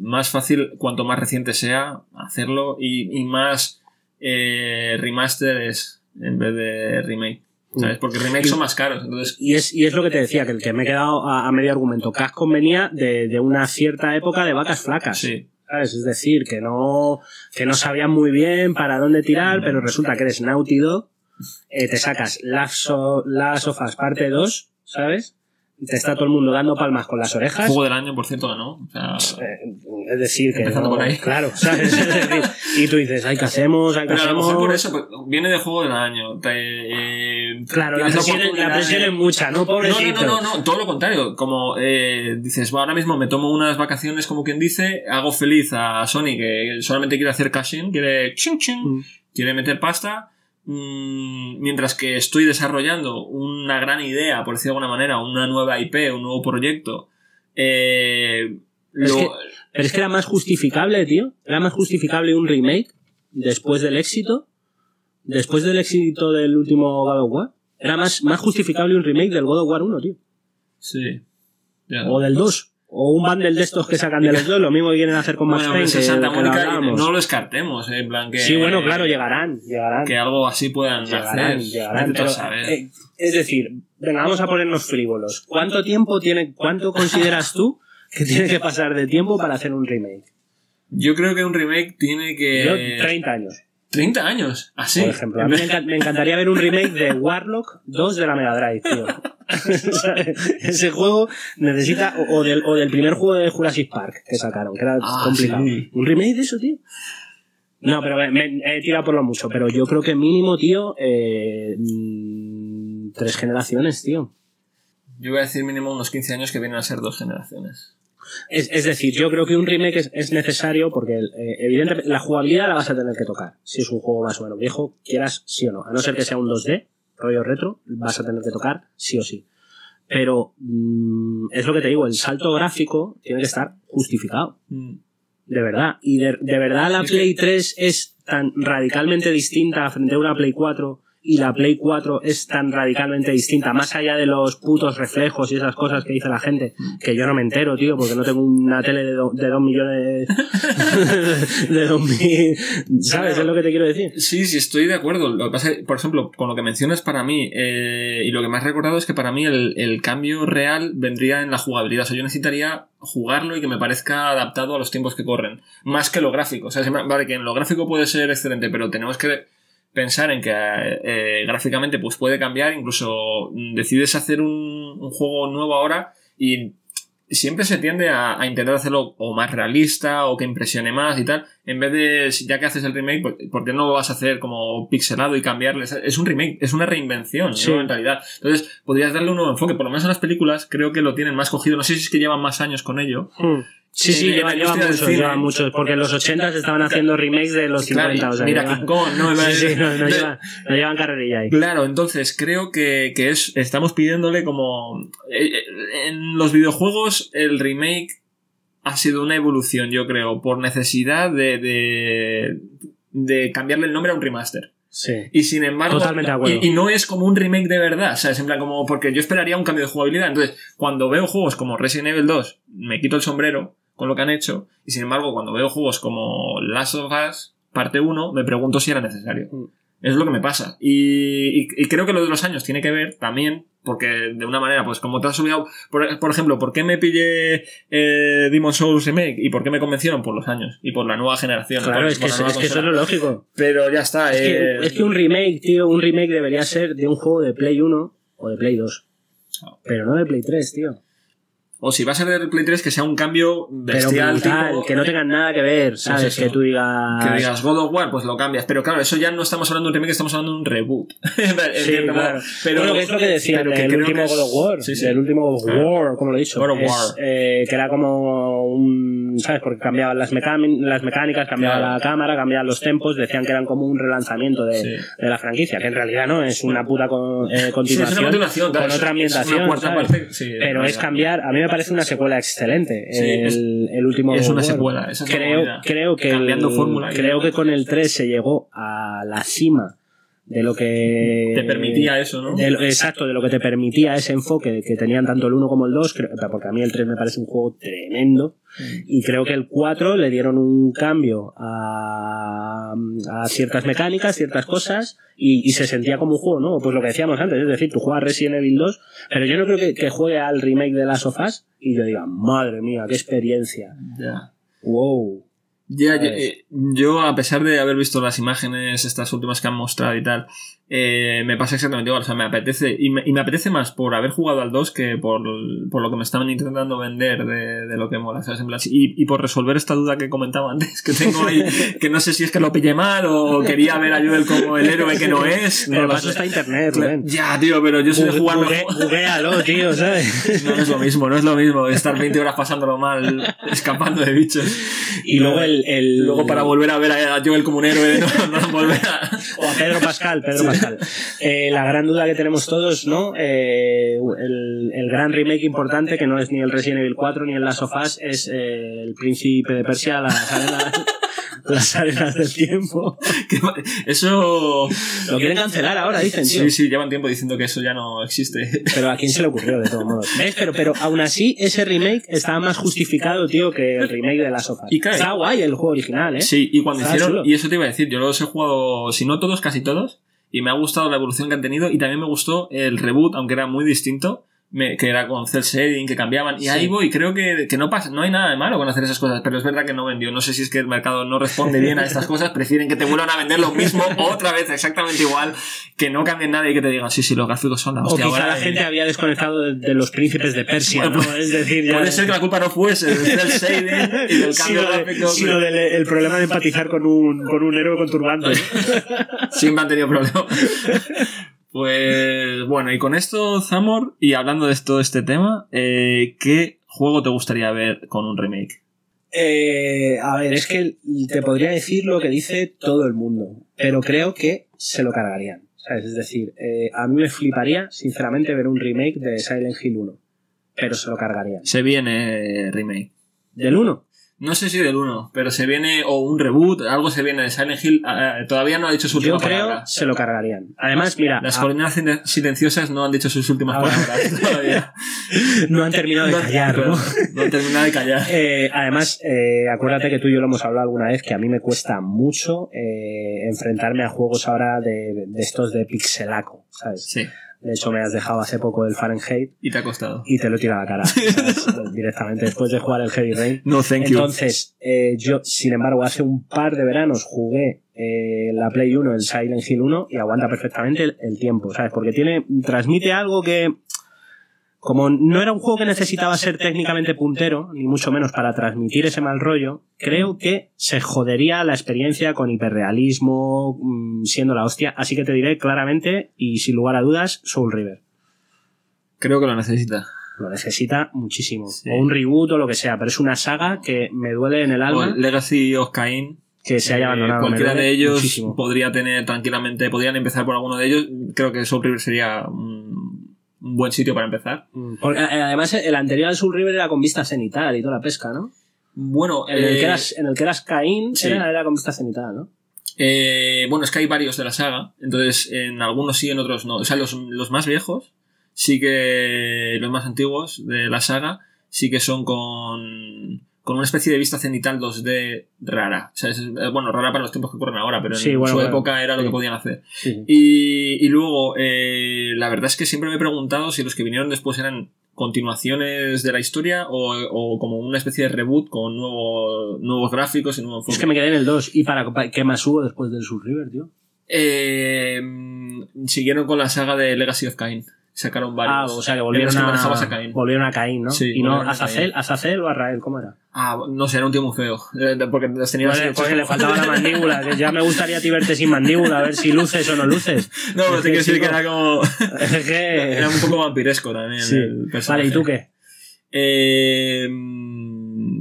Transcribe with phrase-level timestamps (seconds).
[0.01, 3.83] más fácil, cuanto más reciente sea, hacerlo y, y más
[4.21, 7.43] eh, remasters en vez de remake.
[7.77, 7.99] ¿Sabes?
[7.99, 9.05] Porque remakes son más caros.
[9.05, 11.29] Entonces, Y es, y es lo que te decía, que el que me he quedado
[11.29, 12.11] a, a medio argumento.
[12.11, 15.19] Capcom venía de, de una cierta época de vacas flacas.
[15.19, 15.49] sí.
[15.73, 15.95] ¿Sabes?
[15.95, 17.21] Es decir, que no,
[17.55, 20.79] que no sabían muy bien para dónde tirar, pero resulta que eres Naughty
[21.71, 23.25] eh, te sacas Last of,
[23.97, 25.35] parte 2, ¿sabes?
[25.85, 27.67] Te está todo el mundo dando palmas con las orejas.
[27.67, 28.75] Juego del año, por cierto, ganó.
[28.75, 28.89] O
[29.21, 29.75] sea, Eh,
[30.13, 31.17] es decir, que Empezando no- por ahí.
[31.19, 31.93] claro, ¿sabes?
[32.79, 33.97] Y tú dices, ay, ¿qué hacemos?
[33.97, 36.39] Ay, ¿qué pero a lo mejor por eso pues, viene de juego del año.
[36.41, 39.59] Te, eh, Claro, la presión, es- la oportunidad presión de- es mucha, ¿no?
[39.59, 40.21] No, Pobrecito.
[40.21, 41.35] no, no, no, no, todo lo contrario.
[41.35, 45.73] Como eh, dices, "Bueno, ahora mismo me tomo unas vacaciones, como quien dice, hago feliz
[45.73, 49.05] a Sony que solamente quiere hacer cash-in, quiere ching ching, Mm.
[49.35, 50.29] quiere meter pasta,
[50.65, 56.13] mientras que estoy desarrollando una gran idea, por decirlo de alguna manera, una nueva IP,
[56.15, 57.09] un nuevo proyecto.
[57.55, 58.59] Eh,
[58.95, 59.29] Es lo- que-
[59.73, 61.33] Pero es que era más justificable, tío.
[61.45, 62.89] Era más justificable un remake
[63.31, 64.47] después del éxito.
[65.25, 67.51] Después del éxito del último God of War.
[67.79, 70.15] Era más, más justificable un remake del God of War 1, tío.
[70.79, 71.23] sí.
[71.89, 72.11] Ya.
[72.11, 72.72] O del 2.
[72.95, 74.61] O un bundle de estos que sacan de los dos.
[74.61, 75.85] Lo mismo que quieren hacer con Max Bueno, Payne.
[75.85, 78.39] pues en que- Santa que lo Mónica no lo descartemos, eh, en plan que...
[78.39, 79.61] Sí, bueno, claro, llegarán.
[79.61, 80.05] Llegarán.
[80.05, 81.59] Que algo así puedan Llegarán, hacer.
[81.61, 82.27] llegarán, pero,
[82.67, 85.43] eh, es decir, venga, vamos a ponernos frívolos.
[85.49, 89.87] ¿Cuánto tiempo tiene, cuánto consideras tú que tiene que pasar de tiempo para hacer un
[89.87, 90.25] remake?
[90.91, 92.65] Yo creo que un remake tiene que...
[92.99, 93.55] Yo, 30 años.
[93.93, 95.01] 30 años, así.
[95.03, 98.27] Por ejemplo, a mí me, encan- me encantaría ver un remake de Warlock 2 de
[98.27, 99.07] la Mega Drive, tío.
[100.61, 104.75] Ese juego necesita, o, o del, o del primer juego de Jurassic Park que sacaron,
[104.75, 105.63] que era Ah, complicado.
[105.65, 105.91] sí.
[105.93, 106.77] ¿Un remake de eso, tío?
[107.81, 110.95] No, pero me, me- he tirado por lo mucho, pero yo creo que mínimo, tío,
[110.99, 114.33] eh, mm, tres generaciones, tío.
[115.19, 117.97] Yo voy a decir mínimo unos 15 años que vienen a ser dos generaciones.
[118.49, 122.19] Es, es decir, yo creo que un remake es, es necesario porque, eh, evidentemente, la
[122.19, 123.55] jugabilidad la vas a tener que tocar.
[123.63, 125.85] Si es un juego más o menos viejo, quieras sí o no.
[125.85, 129.19] A no ser que sea un 2D, rollo retro, vas a tener que tocar sí
[129.19, 129.47] o sí.
[130.09, 134.59] Pero mm, es lo que te digo, el salto gráfico tiene que estar justificado.
[134.69, 134.97] Mm.
[135.47, 135.97] De verdad.
[136.03, 140.53] Y de, de verdad la Play 3 es tan radicalmente distinta frente a una Play
[140.53, 145.53] 4 y la Play 4 es tan radicalmente distinta, más allá de los putos reflejos
[145.53, 148.25] y esas cosas que dice la gente, que yo no me entero, tío, porque no
[148.25, 150.27] tengo una tele de, do- dos millones
[151.69, 152.57] de dos mil...
[153.01, 153.39] ¿Sabes?
[153.39, 154.13] Es lo que te quiero decir.
[154.17, 155.29] Sí, sí, estoy de acuerdo.
[155.29, 158.31] Lo que pasa es que, por ejemplo, con lo que mencionas para mí, eh, y
[158.31, 161.59] lo que has recordado es que para mí el, el cambio real vendría en la
[161.59, 162.03] jugabilidad.
[162.03, 165.61] O sea, yo necesitaría jugarlo y que me parezca adaptado a los tiempos que corren.
[165.85, 166.69] Más que lo gráfico.
[166.69, 169.45] O sea, vale, que en lo gráfico puede ser excelente, pero tenemos que
[169.93, 172.73] pensar en que eh, gráficamente pues puede cambiar.
[172.75, 176.73] Incluso mm, decides hacer un, un juego nuevo ahora y
[177.29, 181.25] siempre se tiende a, a intentar hacerlo o más realista o que impresione más y
[181.25, 184.11] tal, en vez de, ya que haces el remake, ¿por, por qué no lo vas
[184.11, 185.85] a hacer como pixelado y cambiarle?
[185.85, 187.71] Es- un remake, es una reinvención, Sí.
[187.73, 187.81] ¿no?
[187.81, 188.23] En realidad.
[188.43, 189.75] Entonces, podrías darle un nuevo enfoque.
[189.75, 191.79] Por lo menos en las películas creo que lo tienen más cogido.
[191.79, 193.31] No sé si es que llevan más años con ello.
[193.39, 193.61] Hmm.
[193.95, 195.19] Sí, sí, llevan industria del muchos, cine.
[195.19, 198.33] llevan muchos, porque en los 80 se estaban haciendo remakes de los Claro, 50, o
[198.39, 199.37] sea, mira llevan- King Kong, ¿no?
[199.53, 201.51] Sí, sí, no, no llevan, no llevan carrerilla ahí.
[201.51, 204.99] Claro, entonces creo que, que es, estamos pidiéndole como...
[205.31, 205.63] eh, eh,
[206.09, 208.09] En los videojuegos el remake
[208.83, 212.61] ha sido una evolución, yo creo, por necesidad de, de,
[213.11, 214.73] de cambiarle el nombre a un remaster.
[214.89, 215.13] Sí.
[215.33, 218.39] Y sin embargo, Totalmente y, y no es como un remake de verdad, ¿sabes?
[218.41, 220.29] En plan, como, porque yo esperaría un cambio de jugabilidad.
[220.29, 224.23] Entonces, cuando veo juegos como Resident Evil 2, me quito el sombrero con lo que
[224.23, 224.67] han hecho.
[224.85, 228.91] Y sin embargo, cuando veo juegos como Last of Us, parte 1, me pregunto si
[228.91, 229.47] era necesario.
[229.53, 229.65] Mm.
[230.03, 230.77] Es lo que me pasa.
[230.81, 234.45] Y, y- y creo que lo de los años tiene que ver también, porque de
[234.45, 237.63] una manera, pues como te has olvidado, por, por ejemplo, ¿por qué me pillé
[237.93, 239.37] eh, Demon Souls Remake?
[239.39, 240.23] ¿Y por qué me convencieron?
[240.23, 240.81] Por los años.
[240.83, 241.85] Y por la nueva generación.
[241.85, 243.47] Claro, es que, es, nueva es que eso es lo lógico.
[243.55, 244.33] Pero ya está.
[244.33, 247.41] Es eh, que, es que un remake, tío, un remake debería ser de un juego
[247.41, 249.07] de Play 1 o de Play 2.
[249.85, 250.91] Pero no de Play 3, tío.
[251.85, 254.33] O si va a ser del Play 3, que sea un cambio Pero bestial.
[254.35, 256.27] brutal, tipo- que no tengan nada que ver, ¿sabes?
[256.27, 256.43] eso.
[256.45, 257.25] que tú digas...
[257.27, 258.65] Que digas God of War, pues lo cambias.
[258.67, 261.13] Pero claro, eso ya no estamos hablando de un remake, estamos hablando de un reboot.
[261.75, 262.41] Sí, claro.
[262.63, 264.83] Pero, bueno, es lo que decía pero que creo último es- God of War.
[264.83, 265.07] Sí, sí.
[265.07, 265.91] Del último God of Claro.
[265.91, 266.61] War, como lo he dicho.
[266.61, 267.15] God of Es, War.
[267.19, 269.35] eh, que era como un.
[269.39, 269.61] ¿Sabes?
[269.63, 271.93] Porque cambiaban las, mecáni- las mecánicas, cambiaba Claro.
[271.95, 274.89] la cámara, cambiaban los tempos, decían que eran como un relanzamiento de, Sí.
[275.19, 278.19] de la franquicia, que en realidad no, es una puta con- eh, es continuación.
[278.19, 279.69] una continuación, claro, con es- otra es ambientación.
[279.69, 281.41] parte, sí, Pero es cambiar.
[281.41, 283.09] A mí me parece una secuela excelente.
[283.13, 284.35] Sí, el, el último.
[284.35, 286.31] es una secuela, esa creo, creo que.
[286.31, 289.99] Cambiando el- fórmula y- Creo que con el 3 se llegó a la cima
[290.45, 291.53] de lo que.
[291.55, 292.55] Te permitía eso, ¿no?
[292.57, 295.69] de lo- exacto, de lo que te permitía ese enfoque que tenían tanto el 1
[295.69, 298.57] como el 2, creo- porque a mí el 3 me parece un juego tremendo.
[299.07, 302.95] Y creo que el 4 le dieron un cambio a,
[303.31, 306.79] a ciertas mecánicas, ciertas cosas, y, y se sentía como un juego, ¿no?
[306.83, 309.01] Pues lo que decíamos antes, es decir, tú juegas Resident Evil 2,
[309.31, 312.05] pero yo no creo que, que juegue al remake de Last of Us y yo
[312.05, 313.95] diga, madre mía, qué experiencia.
[314.83, 315.45] Wow.
[315.95, 320.17] Ya, eh, yo, a pesar de haber visto las imágenes, estas últimas que han mostrado
[320.17, 320.47] y tal,
[320.95, 322.21] eh, me pasa exactamente igual.
[322.21, 324.91] O sea, me apetece, y me, y me apetece más por haber jugado al 2
[324.91, 325.41] que por,
[325.91, 328.43] por lo que me estaban intentando vender de, de lo que mola.
[328.43, 328.61] ¿sabes?
[328.61, 331.65] En plan, y, y por resolver esta duda que comentaba antes, que tengo ahí,
[332.01, 334.77] que no sé si es que lo pillé mal o quería ver a Joel como
[334.77, 335.87] el héroe que no es.
[335.89, 336.95] Pero no está internet.
[337.25, 338.59] Ya, tío, pero yo soy de jugar
[339.03, 340.63] buguéalo, tío, ¿sabes?
[340.67, 344.33] No es lo mismo, no es lo mismo estar 20 horas pasándolo mal, escapando de
[344.33, 344.65] bichos.
[345.25, 348.61] Y luego el, el- Luego para volver a ver a Joel como un héroe, no,
[348.61, 349.31] no volver a...
[349.59, 350.82] O a Pedro Pascal, Pedro Pascal.
[351.41, 353.33] Eh, la gran duda que tenemos todos, ¿no?
[353.37, 357.55] Eh, el, el gran remake importante, que no es ni el Resident Evil 4 ni
[357.55, 360.93] el Last of Us, es eh, el Príncipe de Persia, las arenas,
[361.65, 363.19] las arenas del tiempo.
[364.07, 364.89] Eso...
[365.31, 366.63] Lo quieren cancelar ahora, dicen, tío.
[366.65, 368.83] Sí, sí, llevan tiempo diciendo que eso ya no existe.
[368.95, 370.29] Pero a quién se le ocurrió, de todos modos.
[370.39, 370.55] ¿Ves?
[370.59, 374.71] Pero, pero aún así, ese remake estaba más justificado, tío, que el remake de Last
[374.71, 374.89] of Us.
[374.91, 376.41] Y claro, Está guay el juego original, ¿eh?
[376.41, 377.37] Sí, y cuando Está hicieron...
[377.39, 377.45] chulo.
[377.45, 380.21] Y eso te iba a decir, yo los he jugado, si no todos, casi todos,
[380.53, 383.35] y me ha gustado la evolución que han tenido, y también me gustó el reboot,
[383.35, 386.57] aunque era muy distinto, me- que era con cel shading, que cambiaban.
[386.57, 386.69] Y Sí.
[386.69, 389.19] ahí voy, creo que, que no pasa, no hay nada de malo con hacer esas
[389.19, 390.33] cosas, pero es verdad que no vendió.
[390.33, 392.97] No sé si es que el mercado no responde bien a estas cosas, prefieren que
[392.97, 395.53] te vuelvan a vender lo mismo otra vez exactamente igual,
[395.97, 398.07] que no cambien nada y que te digan, sí, sí, los gráficos son la O
[398.07, 398.25] hostia.
[398.25, 401.21] quizá ahora, la eh, gente había desconectado de, de los príncipes de Persia, ¿no?
[401.21, 401.99] Es decir, ya...
[401.99, 403.49] Puede ser que la culpa no fuese del cel
[403.89, 405.29] shading y del cambio sino, de- gráfico.
[405.29, 408.49] sino del el problema de empatizar con un, con un héroe con turbante.
[408.51, 409.51] ¿no?
[409.51, 410.45] Siempre han tenido problemas.
[411.73, 417.23] Pues bueno, y con esto, Zamor, y hablando de todo este tema, eh, ¿qué juego
[417.23, 418.83] te gustaría ver con un remake?
[419.31, 420.97] Eh, a ver, es que
[421.29, 425.63] te podría decir lo que dice todo el mundo, pero creo que se lo cargarían.
[425.77, 426.05] ¿sabes?
[426.05, 430.19] Es decir, eh, a mí me fliparía, sinceramente, ver un remake de Silent Hill 1,
[430.77, 431.65] pero se lo cargarían.
[431.65, 433.13] Se viene remake.
[433.55, 434.05] ¿Del 1?
[434.43, 437.51] No sé si del 1, pero se viene, o un reboot, algo se viene de
[437.51, 438.03] Silent Hill.
[438.07, 439.87] eh, todavía no ha dicho su última Yo creo palabra.
[439.87, 440.75] se lo cargarían.
[440.79, 444.93] Además, mira, Las a- colinas silen- silenciosas no han dicho sus últimas Ah, palabras todavía.
[445.69, 446.97] no han terminado de callar, ¿no?
[447.35, 448.23] No han terminado de callar.
[448.31, 451.39] Eh, además, eh, acuérdate que tú y yo lo hemos hablado alguna vez, que a
[451.39, 457.05] mí me cuesta mucho eh, enfrentarme a juegos ahora de, de estos de pixelaco, ¿sabes?
[457.09, 457.29] Sí,
[457.63, 460.23] De hecho, me has dejado hace poco el Fahrenheit y te ha costado.
[460.27, 461.05] y te lo he tirado a la cara,
[461.55, 461.93] ¿sabes?
[461.93, 463.63] directamente después de jugar el Heavy Rain.
[463.65, 464.19] No, thank you.
[464.19, 469.15] Entonces, eh, yo, sin embargo, hace un par de veranos jugué eh, la Play 1,
[469.15, 471.93] el Silent Hill 1, y aguanta perfectamente el, el tiempo, ¿sabes?
[471.93, 473.69] Porque tiene, transmite algo que,
[474.85, 479.07] como no era un juego que necesitaba ser técnicamente puntero, ni mucho menos para transmitir
[479.07, 484.93] ese mal rollo, creo que se jodería la experiencia con hiperrealismo, mm, siendo la hostia.
[484.97, 488.01] Así que te diré claramente, y sin lugar a dudas, Soul River.
[489.21, 490.05] Creo que lo necesita.
[490.41, 491.69] Lo necesita muchísimo.
[491.69, 491.89] Sí.
[491.89, 494.73] O un reboot o lo que sea, pero es una saga que me duele en
[494.73, 496.39] el alma Legacy of Cain.
[496.65, 497.41] que se haya Eh, abandonado.
[497.43, 498.55] me cualquiera de ellos muchísimo.
[498.57, 501.07] podría tener tranquilamente, podrían empezar por alguno de ellos.
[501.37, 502.92] Creo que Soul River sería un,
[503.63, 504.67] un buen sitio para empezar.
[504.73, 507.95] Mm, porque, eh, además, el anterior al Soul River era con vista cenital y toda
[507.97, 508.51] la pesca, ¿no?
[508.95, 511.29] Bueno, En el, eh, que eras, en el que eras Caín sí.
[511.29, 512.49] era, era con vista cenital, ¿no?
[512.99, 516.67] eh, bueno, es que hay varios de la saga, entonces en algunos sí, en otros
[516.67, 516.77] no.
[516.77, 518.13] O sea, los, los más viejos,
[518.53, 524.13] sí que los más antiguos de la saga, sí que son con, con una especie
[524.13, 526.11] de vista cenital 2D rara.
[526.13, 526.41] O sea, es,
[526.73, 528.69] bueno, rara para los tiempos que corren ahora, pero en Sí, bueno, su bueno.
[528.71, 529.83] época era lo que podían hacer.
[529.93, 530.25] Sí.
[530.27, 534.03] Y, y luego, eh, la verdad es que siempre me he preguntado si los que
[534.03, 538.97] vinieron después eran continuaciones de la historia o, o como una especie de reboot con
[538.97, 540.93] nuevo- nuevos gráficos y nuevo enfoque.
[540.95, 541.75] Es que me quedé en el 2.
[541.77, 543.89] ¿Y para, para- qué más hubo después del Soul River, tío?
[544.27, 545.21] Eh,
[546.07, 547.85] siguieron con la saga de Legacy of Cain.
[548.15, 548.93] Sacaron Ah, varios.
[548.93, 550.33] o sea que volvieron que a, Cain.
[550.33, 551.11] volvieron a Caín, ¿no?
[551.11, 552.13] Sí, y no Azazel, Caín.
[552.15, 553.37] Azazel o Arrael, ¿cómo era?
[553.55, 554.77] Ah, no sé, era un tío muy feo.
[555.01, 558.29] Eh, Porque los tenía así Porque, le faltaba la mandíbula, que ya me gustaría ti
[558.31, 560.51] verte sin mandíbula, a ver si luces o no luces.
[560.77, 562.03] No, pero te quiero decir que era como.
[562.41, 563.13] Es que...
[563.17, 564.43] Era un poco vampiresco también.
[564.43, 564.57] Sí.
[564.57, 564.91] el.
[565.09, 565.69] Vale, ¿y tú qué?
[566.31, 567.29] Eh,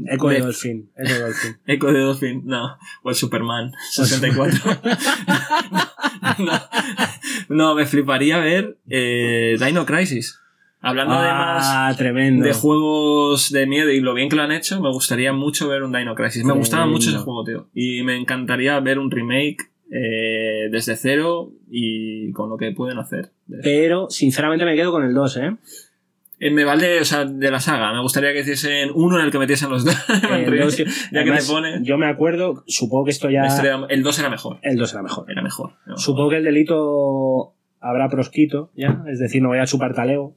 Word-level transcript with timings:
Eco 0.09 0.29
de 0.29 0.39
Dolphin. 0.39 0.89
Eco 0.97 1.13
de 1.13 1.19
Dolphin. 1.19 1.57
Echo 1.65 1.87
de 1.91 1.99
Dolphin, 1.99 2.41
no. 2.45 2.77
O 3.03 3.09
el 3.09 3.15
Superman 3.15 3.71
64. 3.91 4.59
no, 6.39 6.51
no, 7.49 7.75
me 7.75 7.85
fliparía 7.85 8.37
ver 8.39 8.77
eh, 8.89 9.57
Dino 9.63 9.85
Crisis. 9.85 10.37
Hablando 10.83 11.13
además 11.13 11.63
Ah, 11.63 11.93
tremendo. 11.95 12.43
de 12.43 12.53
juegos 12.53 13.51
de 13.51 13.67
miedo 13.67 13.91
y 13.91 13.99
lo 13.99 14.15
bien 14.15 14.29
que 14.29 14.35
lo 14.35 14.41
han 14.41 14.51
hecho, 14.51 14.81
me 14.81 14.89
gustaría 14.89 15.31
mucho 15.31 15.67
ver 15.67 15.83
un 15.83 15.91
Dino 15.91 16.15
Crisis. 16.15 16.43
Me 16.43 16.53
gustaba 16.53 16.87
mucho 16.87 17.09
ese 17.09 17.19
juego, 17.19 17.43
tío. 17.43 17.67
Y 17.73 18.01
me 18.03 18.17
encantaría 18.17 18.79
ver 18.79 18.97
un 18.97 19.11
remake 19.11 19.57
eh, 19.91 20.69
desde 20.71 20.95
cero 20.95 21.51
y 21.69 22.31
con 22.31 22.49
lo 22.49 22.57
que 22.57 22.71
pueden 22.71 22.97
hacer. 22.97 23.31
Pero, 23.61 24.09
sinceramente, 24.09 24.65
me 24.65 24.75
quedo 24.75 24.91
con 24.91 25.03
el 25.03 25.13
2, 25.13 25.37
¿eh? 25.37 25.55
Eh, 26.41 26.49
me 26.51 26.65
vale, 26.65 26.99
o 26.99 27.05
sea, 27.05 27.23
de 27.25 27.51
la 27.51 27.59
saga. 27.59 27.93
Me 27.93 28.01
gustaría 28.01 28.33
que 28.33 28.39
hiciesen 28.39 28.89
uno 28.95 29.19
en 29.19 29.25
el 29.25 29.31
que 29.31 29.37
metiesen 29.39 29.69
los 29.69 29.85
dos. 29.85 29.95
Dos, 30.65 30.75
ya 31.11 31.23
que 31.23 31.29
te 31.31 31.43
pone. 31.47 31.79
Yo 31.83 31.97
me 31.99 32.07
acuerdo, 32.07 32.63
supongo 32.67 33.05
que 33.05 33.11
esto 33.11 33.29
ya... 33.29 33.43
historia- 33.47 33.85
el 33.89 34.01
2 34.01 34.19
era 34.19 34.29
mejor. 34.29 34.57
El 34.63 34.75
2 34.75 34.91
era 34.93 35.03
mejor. 35.03 35.31
Era 35.31 35.41
mejor. 35.43 35.73
Supongo 35.97 36.31
que 36.31 36.37
el 36.37 36.43
delito 36.43 37.53
habrá 37.79 38.09
proscrito, 38.09 38.71
ya, 38.75 39.03
es 39.11 39.19
decir, 39.19 39.41
no 39.41 39.49
voy 39.49 39.59
a 39.59 39.65
chupar 39.65 39.93
taleo, 39.93 40.35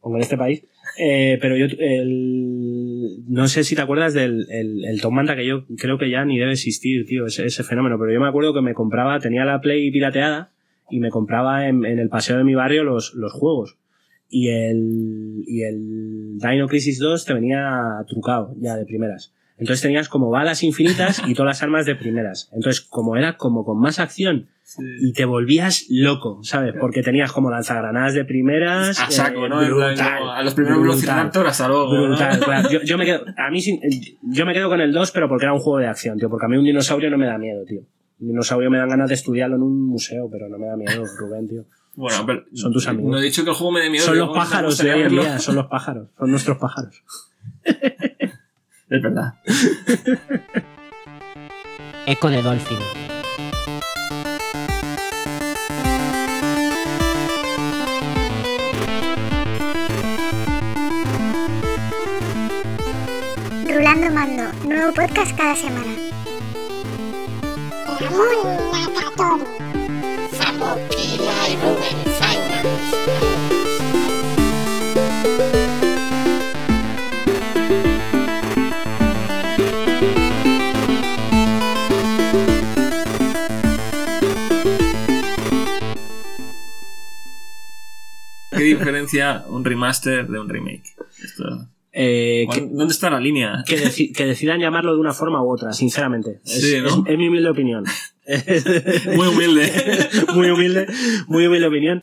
como 0.00 0.16
en 0.16 0.22
este 0.22 0.36
país. 0.38 0.64
Eh, 0.98 1.38
pero 1.40 1.56
yo, 1.56 1.66
el, 1.78 3.24
no 3.28 3.46
sé 3.48 3.64
si 3.64 3.74
te 3.74 3.82
acuerdas 3.82 4.14
del 4.14 4.46
el, 4.50 4.84
el 4.84 5.00
Tom 5.00 5.14
Manta, 5.14 5.36
que 5.36 5.46
yo 5.46 5.64
creo 5.78 5.98
que 5.98 6.10
ya 6.10 6.24
ni 6.24 6.38
debe 6.38 6.52
existir, 6.52 7.06
tío, 7.06 7.26
ese, 7.26 7.46
ese 7.46 7.62
fenómeno. 7.64 7.98
Pero 7.98 8.12
yo 8.12 8.20
me 8.20 8.28
acuerdo 8.28 8.52
que 8.54 8.60
me 8.62 8.74
compraba, 8.74 9.18
tenía 9.20 9.44
la 9.44 9.60
Play 9.60 9.90
pirateada 9.90 10.50
y 10.90 10.98
me 11.00 11.10
compraba 11.10 11.66
en, 11.68 11.84
en 11.84 11.98
el 11.98 12.08
paseo 12.08 12.36
de 12.38 12.44
mi 12.44 12.54
barrio 12.54 12.84
los, 12.84 13.14
los 13.14 13.32
juegos. 13.32 13.76
Y 14.34 14.48
el, 14.48 15.44
y 15.46 15.62
el 15.62 16.38
Dino 16.38 16.66
Crisis 16.66 16.98
2 16.98 17.26
te 17.26 17.34
venía 17.34 18.02
trucado 18.08 18.54
ya 18.58 18.76
de 18.76 18.86
primeras. 18.86 19.34
Entonces 19.58 19.82
tenías 19.82 20.08
como 20.08 20.30
balas 20.30 20.62
infinitas 20.62 21.20
y 21.28 21.34
todas 21.34 21.50
las 21.50 21.62
armas 21.62 21.84
de 21.84 21.94
primeras. 21.94 22.48
Entonces, 22.52 22.80
como 22.80 23.16
era 23.18 23.36
como 23.36 23.62
con 23.64 23.78
más 23.78 23.98
acción 24.00 24.48
Sí. 24.64 24.82
y 25.00 25.12
te 25.12 25.24
volvías 25.26 25.84
loco, 25.90 26.40
¿sabes? 26.44 26.72
Porque 26.80 27.02
tenías 27.02 27.30
como 27.30 27.50
lanzagranadas 27.50 28.14
de 28.14 28.24
primeras. 28.24 28.98
A 28.98 29.10
saco, 29.10 29.44
eh, 29.44 29.48
¿no? 29.50 29.58
Brutal, 29.62 30.30
a 30.30 30.42
los 30.42 30.54
primeros 30.54 30.80
Velociraptor 30.80 31.46
hasta 31.46 31.68
luego. 31.68 31.92
¿no? 31.94 32.06
brutal, 32.08 32.40
claro. 32.40 32.70
Yo, 32.70 32.80
yo 32.82 32.96
me 32.96 33.04
quedo, 33.04 33.24
a 33.36 33.50
mí 33.50 33.60
sin- 33.60 33.80
yo 34.22 34.46
me 34.46 34.54
quedo 34.54 34.70
con 34.70 34.80
el 34.80 34.92
2, 34.92 35.10
pero 35.12 35.28
porque 35.28 35.44
era 35.44 35.52
un 35.52 35.60
juego 35.60 35.78
de 35.78 35.88
acción, 35.88 36.16
tío. 36.18 36.30
Porque 36.30 36.46
a 36.46 36.48
mí 36.48 36.56
un 36.56 36.64
dinosaurio 36.64 37.10
no 37.10 37.18
me 37.18 37.26
da 37.26 37.36
miedo, 37.38 37.64
tío. 37.66 37.80
Un 38.20 38.28
dinosaurio 38.28 38.70
me 38.70 38.78
dan 38.78 38.88
ganas 38.88 39.08
de 39.10 39.14
estudiarlo 39.16 39.56
en 39.56 39.62
un 39.62 39.86
museo, 39.86 40.28
pero 40.30 40.48
no 40.48 40.58
me 40.58 40.66
da 40.68 40.76
miedo, 40.76 41.04
Rubén, 41.18 41.46
tío. 41.48 41.64
Bueno, 41.94 42.24
pero. 42.26 42.44
Son 42.54 42.72
tus 42.72 42.86
amigos. 42.88 43.10
No 43.10 43.18
he 43.18 43.22
dicho 43.22 43.44
que 43.44 43.50
el 43.50 43.56
juego 43.56 43.72
me 43.72 43.80
dé 43.80 43.90
miedo. 43.90 44.04
son 44.04 44.18
los 44.18 44.30
pájaros 44.30 44.78
de 44.78 44.84
gustaría 44.84 44.94
hoy 44.94 45.00
en 45.00 45.04
verlo. 45.04 45.22
día, 45.22 45.38
son 45.38 45.56
los 45.56 45.66
pájaros, 45.66 46.08
son 46.18 46.30
nuestros 46.30 46.58
pájaros. 46.58 47.02
Es 48.88 49.00
verdad. 49.00 49.34
Eco 52.06 52.28
de 52.28 52.42
Dolphin. 52.42 52.76
Rulando 63.66 64.10
Mando, 64.10 64.42
nuevo 64.68 64.92
podcast 64.92 65.34
cada 65.38 65.56
semana. 65.56 66.12
¿Qué 88.50 88.62
diferencia 88.64 89.44
un 89.48 89.64
remaster 89.64 90.28
de 90.28 90.38
un 90.38 90.48
remake? 90.48 90.84
Eh, 91.92 92.46
¿Dónde 92.70 92.92
está 92.92 93.10
la 93.10 93.20
línea? 93.20 93.64
Que, 93.66 93.76
decidan 94.24 94.60
llamarlo 94.60 94.94
de 94.94 95.00
una 95.00 95.12
forma 95.12 95.42
u 95.42 95.50
otra, 95.50 95.72
sinceramente. 95.72 96.40
Es 96.44 97.18
mi 97.18 97.28
humilde 97.28 97.50
opinión. 97.50 97.84
Muy 99.16 99.28
humilde. 99.28 100.08
muy 100.34 100.50
humilde, 100.50 100.86
muy 101.26 101.46
humilde 101.46 101.66
opinión. 101.66 102.00